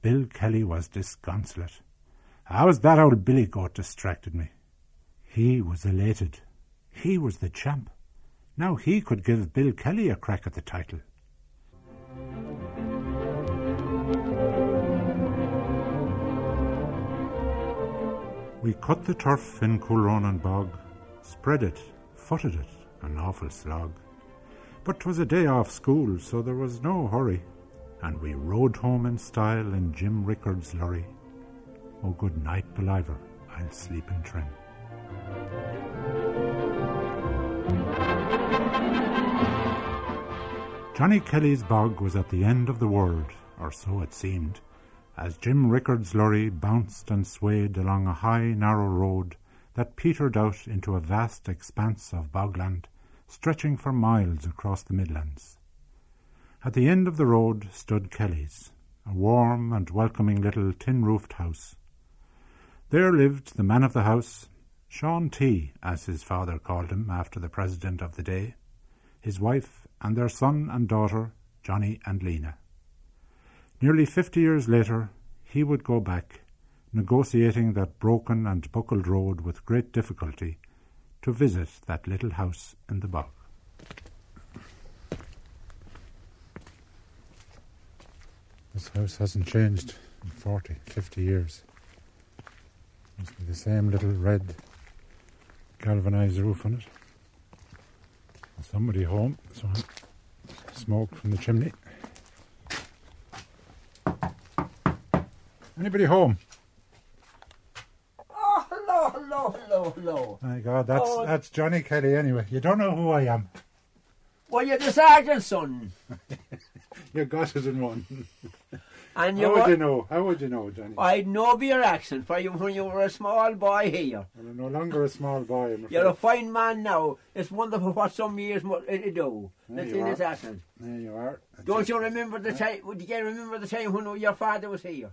Bill 0.00 0.24
Kelly 0.24 0.64
was 0.64 0.88
disconsolate. 0.88 1.80
How's 2.44 2.80
that 2.80 2.98
old 2.98 3.26
billy 3.26 3.46
goat 3.46 3.74
distracted 3.74 4.34
me? 4.34 4.48
He 5.22 5.60
was 5.60 5.84
elated. 5.84 6.40
He 6.90 7.18
was 7.18 7.38
the 7.38 7.50
champ. 7.50 7.90
Now 8.56 8.76
he 8.76 9.02
could 9.02 9.22
give 9.22 9.52
Bill 9.52 9.72
Kelly 9.72 10.08
a 10.08 10.16
crack 10.16 10.46
at 10.46 10.54
the 10.54 10.62
title. 10.62 11.00
We 18.62 18.74
cut 18.74 19.04
the 19.04 19.14
turf 19.14 19.60
in 19.64 19.80
Coolronan 19.80 20.40
bog, 20.40 20.70
spread 21.20 21.64
it, 21.64 21.80
footed 22.14 22.54
it, 22.54 22.68
an 23.00 23.18
awful 23.18 23.50
slog. 23.50 23.90
But 24.84 25.00
'twas 25.00 25.18
a 25.18 25.26
day 25.26 25.46
off 25.46 25.68
school, 25.68 26.20
so 26.20 26.42
there 26.42 26.54
was 26.54 26.80
no 26.80 27.08
hurry, 27.08 27.42
and 28.02 28.20
we 28.20 28.34
rode 28.34 28.76
home 28.76 29.06
in 29.06 29.18
style 29.18 29.74
in 29.74 29.92
Jim 29.92 30.24
Rickard's 30.24 30.76
lorry. 30.76 31.04
Oh, 32.04 32.10
good 32.10 32.44
night, 32.44 32.64
Ballivor, 32.76 33.18
I'll 33.50 33.70
sleep 33.72 34.08
in 34.12 34.22
trim. 34.22 34.46
Johnny 40.94 41.18
Kelly's 41.18 41.64
bog 41.64 42.00
was 42.00 42.14
at 42.14 42.28
the 42.28 42.44
end 42.44 42.68
of 42.68 42.78
the 42.78 42.86
world, 42.86 43.32
or 43.58 43.72
so 43.72 44.02
it 44.02 44.14
seemed, 44.14 44.60
as 45.16 45.36
Jim 45.36 45.68
Rickard's 45.68 46.14
lorry 46.14 46.48
bounced 46.48 47.10
and 47.10 47.26
swayed 47.26 47.76
along 47.76 48.06
a 48.06 48.14
high, 48.14 48.52
narrow 48.52 48.88
road 48.88 49.36
that 49.74 49.96
petered 49.96 50.36
out 50.36 50.66
into 50.66 50.96
a 50.96 51.00
vast 51.00 51.48
expanse 51.48 52.12
of 52.12 52.32
bogland, 52.32 52.86
stretching 53.26 53.76
for 53.76 53.92
miles 53.92 54.46
across 54.46 54.82
the 54.82 54.94
Midlands. 54.94 55.58
At 56.64 56.74
the 56.74 56.88
end 56.88 57.08
of 57.08 57.16
the 57.16 57.26
road 57.26 57.68
stood 57.72 58.10
Kelly's, 58.10 58.72
a 59.06 59.12
warm 59.12 59.72
and 59.72 59.90
welcoming 59.90 60.40
little 60.40 60.72
tin-roofed 60.72 61.34
house. 61.34 61.76
There 62.90 63.12
lived 63.12 63.56
the 63.56 63.62
man 63.62 63.82
of 63.82 63.94
the 63.94 64.02
house, 64.02 64.48
Sean 64.88 65.30
T, 65.30 65.72
as 65.82 66.04
his 66.04 66.22
father 66.22 66.58
called 66.58 66.90
him 66.90 67.08
after 67.10 67.40
the 67.40 67.48
president 67.48 68.02
of 68.02 68.16
the 68.16 68.22
day, 68.22 68.54
his 69.20 69.40
wife, 69.40 69.86
and 70.00 70.16
their 70.16 70.28
son 70.28 70.68
and 70.70 70.86
daughter, 70.86 71.32
Johnny 71.62 72.00
and 72.04 72.22
Lena. 72.22 72.58
Nearly 73.82 74.06
fifty 74.06 74.38
years 74.38 74.68
later, 74.68 75.10
he 75.42 75.64
would 75.64 75.82
go 75.82 75.98
back, 75.98 76.42
negotiating 76.92 77.72
that 77.72 77.98
broken 77.98 78.46
and 78.46 78.70
buckled 78.70 79.08
road 79.08 79.40
with 79.40 79.66
great 79.66 79.90
difficulty, 79.90 80.58
to 81.22 81.32
visit 81.32 81.68
that 81.86 82.06
little 82.06 82.30
house 82.30 82.76
in 82.88 83.00
the 83.00 83.08
bog. 83.08 83.26
This 88.72 88.86
house 88.94 89.16
hasn't 89.16 89.48
changed 89.48 89.96
in 90.22 90.30
40, 90.30 90.76
50 90.86 91.20
years. 91.20 91.62
Must 93.18 93.36
be 93.36 93.44
the 93.46 93.54
same 93.54 93.90
little 93.90 94.12
red 94.12 94.54
galvanized 95.80 96.38
roof 96.38 96.64
on 96.64 96.74
it. 96.74 96.84
Somebody 98.64 99.02
home, 99.02 99.38
smoke 100.72 101.12
from 101.16 101.32
the 101.32 101.38
chimney. 101.38 101.72
Anybody 105.82 106.04
home? 106.04 106.38
Oh, 108.30 108.66
hello, 108.70 109.10
hello, 109.10 109.56
hello, 109.58 109.90
hello. 109.96 110.38
My 110.40 110.60
God, 110.60 110.86
that's 110.86 111.02
Oh. 111.04 111.26
that's 111.26 111.50
Johnny 111.50 111.82
Kelly 111.82 112.14
anyway. 112.14 112.46
You 112.50 112.60
don't 112.60 112.78
know 112.78 112.94
who 112.94 113.10
I 113.10 113.22
am. 113.22 113.48
Well, 114.48 114.64
you're 114.64 114.78
the 114.78 114.92
sergeant's 114.92 115.46
son. 115.46 115.90
You 117.12 117.24
got 117.24 117.56
it 117.56 117.66
in 117.66 117.80
one. 117.80 118.06
And 119.16 119.36
you 119.40 119.46
How 119.48 119.54
would 119.54 119.70
you 119.70 119.76
know? 119.76 120.06
How 120.08 120.22
would 120.22 120.40
you 120.40 120.48
know, 120.48 120.70
Johnny? 120.70 120.94
I'd 120.96 121.26
know 121.26 121.56
by 121.56 121.64
your 121.64 121.82
accent 121.82 122.28
for 122.28 122.38
you 122.38 122.52
when 122.52 122.74
you 122.74 122.84
were 122.84 123.02
a 123.02 123.10
small 123.10 123.52
boy 123.54 123.90
here. 123.90 124.26
Well, 124.36 124.46
I'm 124.50 124.56
no 124.56 124.68
longer 124.68 125.02
a 125.02 125.08
small 125.08 125.40
boy. 125.40 125.78
You're 125.90 126.06
a 126.06 126.14
fine 126.14 126.52
man 126.52 126.84
now. 126.84 127.18
It's 127.34 127.50
wonderful 127.50 127.92
what 127.92 128.12
some 128.12 128.38
years 128.38 128.62
it'll 128.86 129.10
do. 129.12 129.50
There 129.68 129.90
see 129.90 130.00
are. 130.00 130.10
this 130.10 130.20
accent. 130.20 130.62
There 130.78 131.00
you 131.00 131.12
are. 131.16 131.40
Don't 131.64 131.88
you 131.88 131.98
remember 131.98 132.38
the 132.38 132.52
time? 132.52 132.82
Would 132.84 133.02
you 133.02 133.16
remember 133.16 133.58
the 133.58 133.66
time 133.66 133.92
when 133.92 134.20
your 134.20 134.34
father 134.34 134.68
was 134.68 134.82
here? 134.82 135.10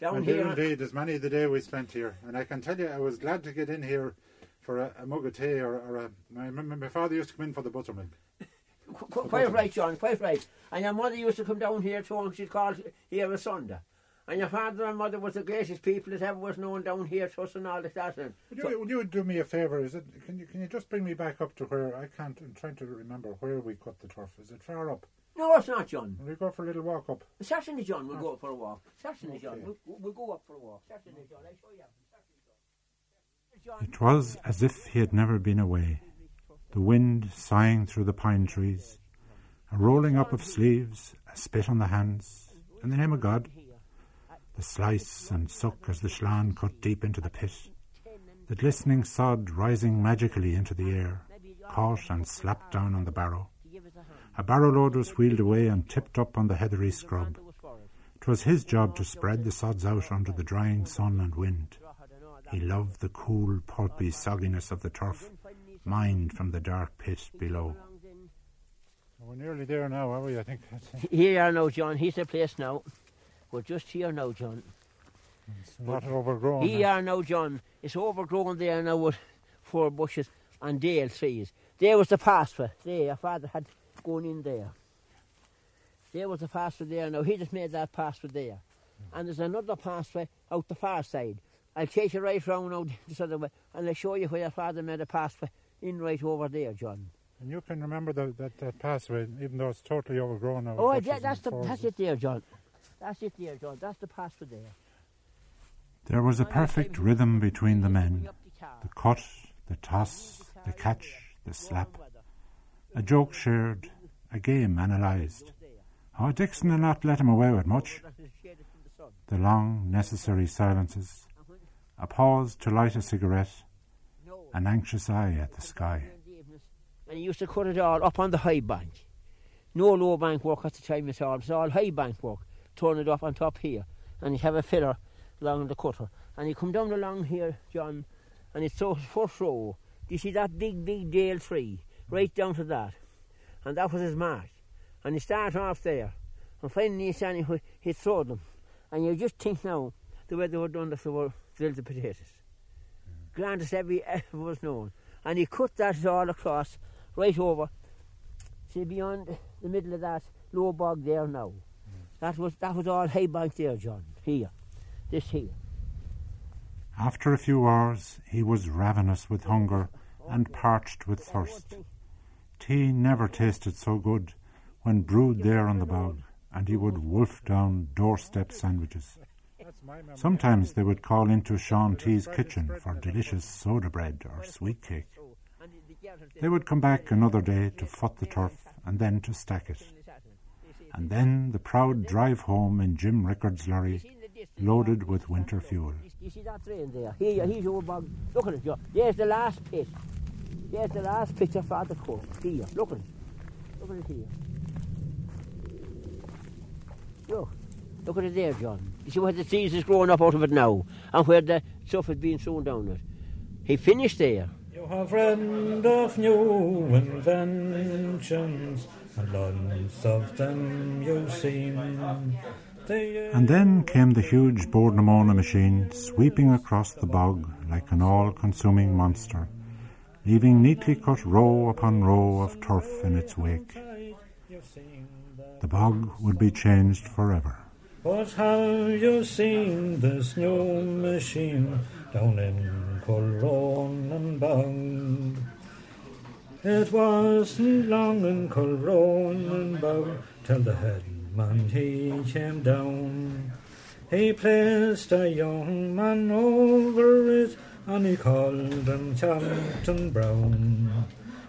Down 0.00 0.16
I 0.16 0.20
do 0.20 0.32
here. 0.32 0.46
Uh, 0.46 0.50
indeed. 0.50 0.80
as 0.80 0.92
many 0.92 1.14
of 1.14 1.22
the 1.22 1.30
day 1.30 1.46
we 1.46 1.60
spent 1.60 1.92
here, 1.92 2.18
and 2.26 2.36
I 2.36 2.44
can 2.44 2.60
tell 2.60 2.78
you, 2.78 2.86
I 2.88 2.98
was 2.98 3.18
glad 3.18 3.42
to 3.44 3.52
get 3.52 3.68
in 3.68 3.82
here 3.82 4.14
for 4.60 4.78
a, 4.78 4.92
a 5.00 5.06
mug 5.06 5.26
of 5.26 5.36
tea 5.36 5.58
or, 5.60 5.74
or 5.80 5.96
a. 5.96 6.10
I 6.38 6.46
remember 6.46 6.76
my 6.76 6.88
father 6.88 7.14
used 7.14 7.30
to 7.30 7.36
come 7.36 7.46
in 7.46 7.52
for 7.54 7.62
the 7.62 7.70
buttermilk. 7.70 8.16
Qu- 8.94 9.28
Quite 9.28 9.50
right, 9.52 9.72
John, 9.72 9.96
quite 9.96 10.20
right. 10.20 10.46
And 10.70 10.84
your 10.84 10.92
mother 10.92 11.16
used 11.16 11.36
to 11.38 11.44
come 11.44 11.58
down 11.58 11.82
here 11.82 12.02
too, 12.02 12.18
and 12.20 12.34
she'd 12.36 12.50
call 12.50 12.74
here 13.10 13.32
a 13.32 13.38
Sunday. 13.38 13.78
And 14.28 14.40
your 14.40 14.48
father 14.50 14.84
and 14.84 14.98
mother 14.98 15.18
was 15.18 15.34
the 15.34 15.42
greatest 15.42 15.80
people 15.80 16.12
that 16.12 16.20
ever 16.20 16.38
was 16.38 16.58
known 16.58 16.82
down 16.82 17.06
here 17.06 17.28
to 17.28 17.42
us 17.42 17.54
and 17.54 17.66
all 17.66 17.80
this 17.80 17.94
that. 17.94 18.18
And 18.18 18.34
Would 18.50 18.58
you, 18.58 18.80
would 18.80 18.90
you 18.90 19.04
do 19.04 19.24
me 19.24 19.38
a 19.38 19.44
favour? 19.44 19.82
Is 19.82 19.94
it? 19.94 20.04
Can 20.26 20.38
you 20.38 20.44
can 20.46 20.60
you 20.60 20.66
just 20.66 20.90
bring 20.90 21.02
me 21.02 21.14
back 21.14 21.40
up 21.40 21.54
to 21.56 21.64
where 21.64 21.96
I 21.96 22.08
can't? 22.14 22.38
I'm 22.40 22.52
trying 22.54 22.76
to 22.76 22.84
remember 22.86 23.30
where 23.40 23.58
we 23.58 23.74
cut 23.74 23.98
the 24.00 24.06
turf. 24.06 24.28
Is 24.40 24.50
it 24.50 24.62
far 24.62 24.90
up? 24.90 25.06
No, 25.38 25.54
it's 25.54 25.68
not, 25.68 25.86
John. 25.86 26.16
Will 26.18 26.26
we 26.26 26.34
go 26.34 26.50
for 26.50 26.64
a 26.64 26.66
little 26.66 26.82
walk 26.82 27.08
up? 27.08 27.22
Certainly, 27.40 27.84
John, 27.84 28.08
we'll 28.08 28.16
ah. 28.16 28.22
go 28.22 28.36
for 28.36 28.50
a 28.50 28.54
walk. 28.56 28.82
Certainly, 29.00 29.38
John, 29.38 29.62
we'll, 29.64 29.76
we'll 29.86 30.12
go 30.12 30.32
up 30.32 30.42
for 30.44 30.56
a 30.56 30.58
walk. 30.58 30.82
Certainly, 30.88 31.22
John, 31.30 31.38
I'll 31.46 31.56
show 31.62 31.70
you. 31.76 31.84
It 33.80 34.00
was 34.00 34.36
as 34.44 34.64
if 34.64 34.86
he 34.88 34.98
had 34.98 35.12
never 35.12 35.38
been 35.38 35.60
away. 35.60 36.00
The 36.72 36.80
wind 36.80 37.30
sighing 37.32 37.86
through 37.86 38.04
the 38.04 38.12
pine 38.12 38.46
trees, 38.46 38.98
a 39.70 39.76
rolling 39.76 40.16
up 40.16 40.32
of 40.32 40.42
sleeves, 40.42 41.14
a 41.32 41.36
spit 41.36 41.68
on 41.68 41.78
the 41.78 41.86
hands, 41.86 42.52
in 42.82 42.90
the 42.90 42.96
name 42.96 43.12
of 43.12 43.20
God. 43.20 43.48
The 44.56 44.62
slice 44.62 45.30
and 45.30 45.48
suck 45.48 45.88
as 45.88 46.00
the 46.00 46.08
sleán 46.08 46.56
cut 46.56 46.80
deep 46.80 47.04
into 47.04 47.20
the 47.20 47.30
pit, 47.30 47.52
the 48.48 48.56
glistening 48.56 49.04
sod 49.04 49.50
rising 49.50 50.02
magically 50.02 50.56
into 50.56 50.74
the 50.74 50.90
air, 50.90 51.22
caught 51.68 52.10
and 52.10 52.26
slapped 52.26 52.72
down 52.72 52.96
on 52.96 53.04
the 53.04 53.12
barrow. 53.12 53.50
A 54.38 54.42
barrow 54.44 54.70
load 54.70 54.94
was 54.94 55.18
wheeled 55.18 55.40
away 55.40 55.66
and 55.66 55.88
tipped 55.88 56.16
up 56.16 56.38
on 56.38 56.46
the 56.46 56.54
heathery 56.54 56.92
scrub. 56.92 57.38
'Twas 58.20 58.42
his 58.42 58.64
job 58.64 58.94
to 58.96 59.04
spread 59.04 59.42
the 59.42 59.50
sods 59.50 59.84
out 59.84 60.12
under 60.12 60.30
the 60.30 60.44
drying 60.44 60.86
sun 60.86 61.20
and 61.20 61.34
wind. 61.34 61.76
He 62.52 62.60
loved 62.60 63.00
the 63.00 63.08
cool, 63.08 63.60
pulpy 63.66 64.10
sogginess 64.10 64.70
of 64.70 64.80
the 64.80 64.90
turf, 64.90 65.30
mined 65.84 66.32
from 66.32 66.52
the 66.52 66.60
dark 66.60 66.96
pit 66.98 67.30
below. 67.38 67.76
We're 69.18 69.34
nearly 69.34 69.64
there 69.64 69.88
now, 69.88 70.10
are 70.12 70.22
we? 70.22 70.38
I 70.38 70.44
think 70.44 70.60
that's 70.70 70.88
it. 70.94 71.10
Here 71.10 71.32
you 71.32 71.38
are 71.40 71.52
now, 71.52 71.68
John. 71.68 71.96
Here's 71.96 72.14
the 72.14 72.24
place 72.24 72.58
now. 72.58 72.82
We're 73.50 73.62
just 73.62 73.88
here 73.88 74.12
now, 74.12 74.30
John. 74.32 74.62
It's 75.60 75.78
not 75.80 76.04
overgrown. 76.04 76.62
Here 76.62 76.78
you 76.78 76.86
are 76.86 77.02
now, 77.02 77.22
John. 77.22 77.60
It's 77.82 77.96
overgrown 77.96 78.58
there 78.58 78.82
now 78.82 78.96
with 78.96 79.16
four 79.62 79.90
bushes 79.90 80.30
and 80.62 80.80
dale 80.80 81.08
trees. 81.08 81.52
There 81.78 81.98
was 81.98 82.08
the 82.08 82.18
pathway. 82.18 82.70
There, 82.84 83.04
your 83.04 83.16
father 83.16 83.50
had 83.52 83.66
gone 84.08 84.24
in 84.24 84.42
there. 84.42 84.70
There 86.12 86.28
was 86.28 86.42
a 86.42 86.48
pathway 86.48 86.86
there 86.86 87.10
now. 87.10 87.22
He 87.22 87.36
just 87.36 87.52
made 87.52 87.72
that 87.72 87.92
pathway 87.92 88.30
there. 88.32 88.58
And 89.12 89.28
there's 89.28 89.38
another 89.38 89.76
pathway 89.76 90.28
out 90.50 90.66
the 90.66 90.74
far 90.74 91.02
side. 91.02 91.36
I'll 91.76 91.86
take 91.86 92.14
you 92.14 92.20
right 92.20 92.44
round 92.46 92.70
now 92.70 92.86
this 93.08 93.20
other 93.20 93.38
way 93.38 93.50
and 93.74 93.86
I'll 93.86 93.94
show 93.94 94.14
you 94.14 94.26
where 94.28 94.40
your 94.40 94.50
father 94.50 94.82
made 94.82 95.00
a 95.00 95.06
pathway 95.06 95.50
in 95.82 96.00
right 96.00 96.22
over 96.22 96.48
there, 96.48 96.72
John. 96.72 97.10
And 97.40 97.50
you 97.50 97.60
can 97.60 97.82
remember 97.82 98.12
the, 98.12 98.34
that, 98.38 98.58
that 98.58 98.78
pathway, 98.78 99.26
even 99.40 99.58
though 99.58 99.68
it's 99.68 99.82
totally 99.82 100.18
overgrown 100.18 100.64
now. 100.64 100.76
Oh, 100.76 100.88
bushes 100.88 101.06
that, 101.06 101.22
that's, 101.22 101.46
and 101.46 101.62
the, 101.62 101.68
that's 101.68 101.84
it 101.84 101.96
there, 101.96 102.16
John. 102.16 102.42
That's 103.00 103.22
it 103.22 103.34
there, 103.38 103.56
John. 103.56 103.76
That's 103.80 103.98
the 103.98 104.08
pathway 104.08 104.48
there. 104.50 104.72
There 106.06 106.22
was 106.22 106.40
a 106.40 106.46
perfect 106.46 106.98
rhythm 106.98 107.38
between 107.38 107.82
the 107.82 107.90
men 107.90 108.28
the 108.82 108.88
cut, 108.88 109.20
the 109.68 109.76
toss, 109.76 110.42
the 110.66 110.72
catch, 110.72 111.36
the 111.46 111.54
slap. 111.54 111.96
A 112.96 113.02
joke 113.02 113.34
shared, 113.34 113.90
a 114.32 114.38
game 114.38 114.78
analysed, 114.78 115.52
Oh, 116.20 116.32
Dixon 116.32 116.70
will 116.70 116.78
not 116.78 117.04
let 117.04 117.20
him 117.20 117.28
away 117.28 117.52
with 117.52 117.66
much. 117.66 118.02
The 119.28 119.38
long, 119.38 119.88
necessary 119.88 120.46
silences, 120.46 121.28
a 121.96 122.08
pause 122.08 122.56
to 122.56 122.70
light 122.70 122.96
a 122.96 123.02
cigarette, 123.02 123.62
an 124.52 124.66
anxious 124.66 125.08
eye 125.08 125.38
at 125.40 125.52
the 125.52 125.60
sky. 125.60 126.02
And 127.08 127.18
he 127.18 127.24
used 127.24 127.38
to 127.38 127.46
cut 127.46 127.68
it 127.68 127.78
all 127.78 128.04
up 128.04 128.18
on 128.18 128.32
the 128.32 128.38
high 128.38 128.60
bank. 128.60 129.06
No 129.74 129.94
low 129.94 130.16
bank 130.16 130.44
work 130.44 130.64
at 130.64 130.74
the 130.74 130.82
time 130.82 131.08
at 131.08 131.22
all. 131.22 131.34
It 131.34 131.42
was 131.42 131.50
all 131.52 131.70
high 131.70 131.90
bank 131.90 132.20
work. 132.20 132.40
Turn 132.74 132.98
it 132.98 133.08
up 133.08 133.22
on 133.22 133.34
top 133.34 133.58
here. 133.58 133.84
And 134.20 134.34
he'd 134.34 134.42
have 134.42 134.56
a 134.56 134.62
filler 134.62 134.96
along 135.40 135.68
the 135.68 135.76
cutter. 135.76 136.10
And 136.36 136.48
he'd 136.48 136.56
come 136.56 136.72
down 136.72 136.92
along 136.92 137.24
here, 137.24 137.58
John, 137.72 138.04
and 138.54 138.64
it's 138.64 138.76
so 138.76 138.94
first 138.94 139.40
row. 139.40 139.76
Do 140.08 140.14
you 140.14 140.18
see 140.18 140.32
that 140.32 140.58
big, 140.58 140.84
big 140.84 141.12
Dale 141.12 141.38
tree? 141.38 141.84
Right 142.10 142.34
down 142.34 142.54
to 142.56 142.64
that. 142.64 142.94
And 143.64 143.76
that 143.76 143.92
was 143.92 144.02
his 144.02 144.16
mark. 144.16 144.46
And 145.04 145.14
he 145.14 145.20
started 145.20 145.58
off 145.58 145.82
there. 145.82 146.12
And 146.62 146.72
finally 146.72 147.06
he's 147.06 147.16
standing, 147.16 147.60
he'd 147.80 147.96
throw 147.96 148.24
them. 148.24 148.40
And 148.90 149.04
you 149.04 149.14
just 149.14 149.36
think 149.36 149.64
now, 149.64 149.92
the 150.28 150.36
way 150.36 150.46
they 150.46 150.56
were 150.56 150.68
done, 150.68 150.90
that 150.90 151.02
they 151.02 151.10
were 151.10 151.32
drilled 151.56 151.76
the 151.76 151.82
potatoes. 151.82 152.32
Mm. 153.08 153.34
Grandest 153.34 153.74
every 153.74 154.02
ever 154.04 154.22
was 154.32 154.62
known. 154.62 154.92
And 155.24 155.38
he 155.38 155.46
cut 155.46 155.76
that 155.76 156.04
all 156.06 156.28
across, 156.30 156.78
right 157.16 157.38
over, 157.38 157.68
see 158.72 158.84
beyond 158.84 159.36
the 159.62 159.68
middle 159.68 159.94
of 159.94 160.00
that 160.00 160.22
low 160.52 160.72
bog 160.72 161.04
there 161.04 161.26
now. 161.26 161.48
Mm. 161.48 162.00
That 162.20 162.38
was 162.38 162.52
that 162.60 162.74
was 162.74 162.86
all 162.86 163.08
hay 163.08 163.26
bank 163.26 163.54
there, 163.54 163.76
John. 163.76 164.04
Here. 164.22 164.50
This 165.10 165.30
here. 165.30 165.50
After 166.98 167.32
a 167.32 167.38
few 167.38 167.66
hours, 167.66 168.18
he 168.28 168.42
was 168.42 168.68
ravenous 168.68 169.30
with 169.30 169.44
hunger 169.44 169.88
and 170.28 170.52
parched 170.52 171.06
with 171.06 171.20
thirst. 171.20 171.76
Tea 172.58 172.92
never 172.92 173.28
tasted 173.28 173.76
so 173.76 173.98
good 173.98 174.34
when 174.82 175.02
brewed 175.02 175.42
there 175.42 175.68
on 175.68 175.78
the 175.78 175.86
bog, 175.86 176.22
and 176.52 176.68
he 176.68 176.76
would 176.76 176.98
wolf 176.98 177.44
down 177.44 177.88
doorstep 177.94 178.52
sandwiches. 178.52 179.18
Sometimes 180.14 180.72
they 180.72 180.82
would 180.82 181.02
call 181.02 181.30
into 181.30 181.58
Sean 181.58 181.96
T's 181.96 182.26
kitchen 182.26 182.70
for 182.80 182.94
delicious 182.94 183.44
soda 183.44 183.90
bread 183.90 184.24
or 184.24 184.44
sweet 184.44 184.82
cake. 184.82 185.06
They 186.40 186.48
would 186.48 186.66
come 186.66 186.80
back 186.80 187.10
another 187.10 187.40
day 187.40 187.72
to 187.76 187.86
foot 187.86 188.16
the 188.16 188.26
turf 188.26 188.52
and 188.86 188.98
then 188.98 189.20
to 189.20 189.34
stack 189.34 189.70
it. 189.70 189.82
And 190.94 191.10
then 191.10 191.52
the 191.52 191.58
proud 191.58 192.06
drive 192.06 192.40
home 192.40 192.80
in 192.80 192.96
Jim 192.96 193.26
Rickard's 193.26 193.68
lorry, 193.68 194.02
loaded 194.60 195.06
with 195.06 195.28
winter 195.28 195.60
fuel. 195.60 195.92
You 196.20 196.30
see 196.30 196.42
that 196.42 196.64
train 196.64 196.90
there? 196.94 197.14
Here, 197.18 197.46
here's 197.46 197.64
your 197.64 197.82
bog. 197.82 198.08
Look 198.34 198.46
at 198.46 198.54
it, 198.54 198.64
Joe. 198.64 198.78
There's 198.92 199.16
the 199.16 199.26
last 199.26 199.62
pit. 199.70 199.86
There's 200.70 200.90
the 200.90 201.02
last 201.02 201.34
picture 201.36 201.62
for 201.62 201.84
the 201.84 201.94
court. 201.94 202.24
Here, 202.42 202.64
look 202.74 202.92
at 202.92 202.98
it. 202.98 203.04
Look 203.80 203.90
at 203.90 203.96
it 203.96 204.06
here. 204.06 204.26
Look. 207.28 207.50
Look 208.04 208.18
at 208.18 208.24
it 208.24 208.34
there, 208.34 208.52
John. 208.54 208.92
You 209.04 209.10
see 209.10 209.20
where 209.20 209.32
the 209.32 209.44
seeds 209.44 209.74
is 209.74 209.84
growing 209.84 210.10
up 210.10 210.22
out 210.22 210.34
of 210.34 210.42
it 210.42 210.50
now, 210.50 210.84
and 211.12 211.26
where 211.26 211.40
the 211.42 211.62
stuff 211.86 212.06
has 212.06 212.16
been 212.16 212.38
thrown 212.38 212.64
down 212.64 212.88
it. 212.88 213.00
He 213.64 213.76
finished 213.76 214.18
there. 214.18 214.48
You 214.74 214.86
have 214.86 215.12
read 215.12 215.84
of 215.84 216.16
new 216.16 216.94
inventions, 216.94 218.86
and 219.16 219.32
lots 219.32 220.04
of 220.06 220.36
them 220.36 221.02
you've 221.02 221.32
seen. 221.32 221.76
And 222.88 223.46
then 223.46 223.84
came 223.84 224.12
the 224.12 224.22
huge 224.22 224.70
Bord 224.70 224.94
na 224.94 225.02
Móna 225.02 225.34
machine 225.34 225.90
sweeping 225.92 226.50
across 226.54 226.94
the 226.94 227.06
bog 227.06 227.46
like 227.68 227.90
an 227.92 228.00
all 228.00 228.32
consuming 228.32 228.96
monster, 228.96 229.48
leaving 230.28 230.60
neatly 230.60 230.94
cut 230.94 231.24
row 231.24 231.70
upon 231.70 232.04
row 232.04 232.42
of 232.42 232.60
turf 232.60 232.86
in 233.02 233.16
its 233.16 233.38
wake. 233.38 233.72
The 235.62 235.66
bog 235.66 236.10
would 236.20 236.38
be 236.38 236.50
changed 236.50 237.08
forever. 237.08 237.56
But 238.04 238.30
have 238.32 238.90
you 238.90 239.24
seen 239.24 240.00
this 240.00 240.36
new 240.36 240.82
machine 240.82 241.80
down 242.12 242.38
in 242.38 243.00
Coolronan 243.06 244.38
and? 244.38 245.36
It 246.62 246.92
wasn't 246.92 247.88
long 247.88 248.22
in 248.26 248.50
Coolronan 248.50 249.82
and 249.82 250.18
till 250.44 250.60
the 250.60 250.74
headman 250.74 251.70
he 251.70 252.22
came 252.30 252.62
down. 252.62 253.52
He 254.10 254.34
placed 254.34 255.10
a 255.10 255.28
young 255.30 255.96
man 255.96 256.30
over 256.30 257.30
it 257.44 257.56
and 257.88 258.06
he 258.06 258.16
called 258.16 258.86
him 258.86 259.16
Captain 259.16 260.10
Brown. 260.10 261.06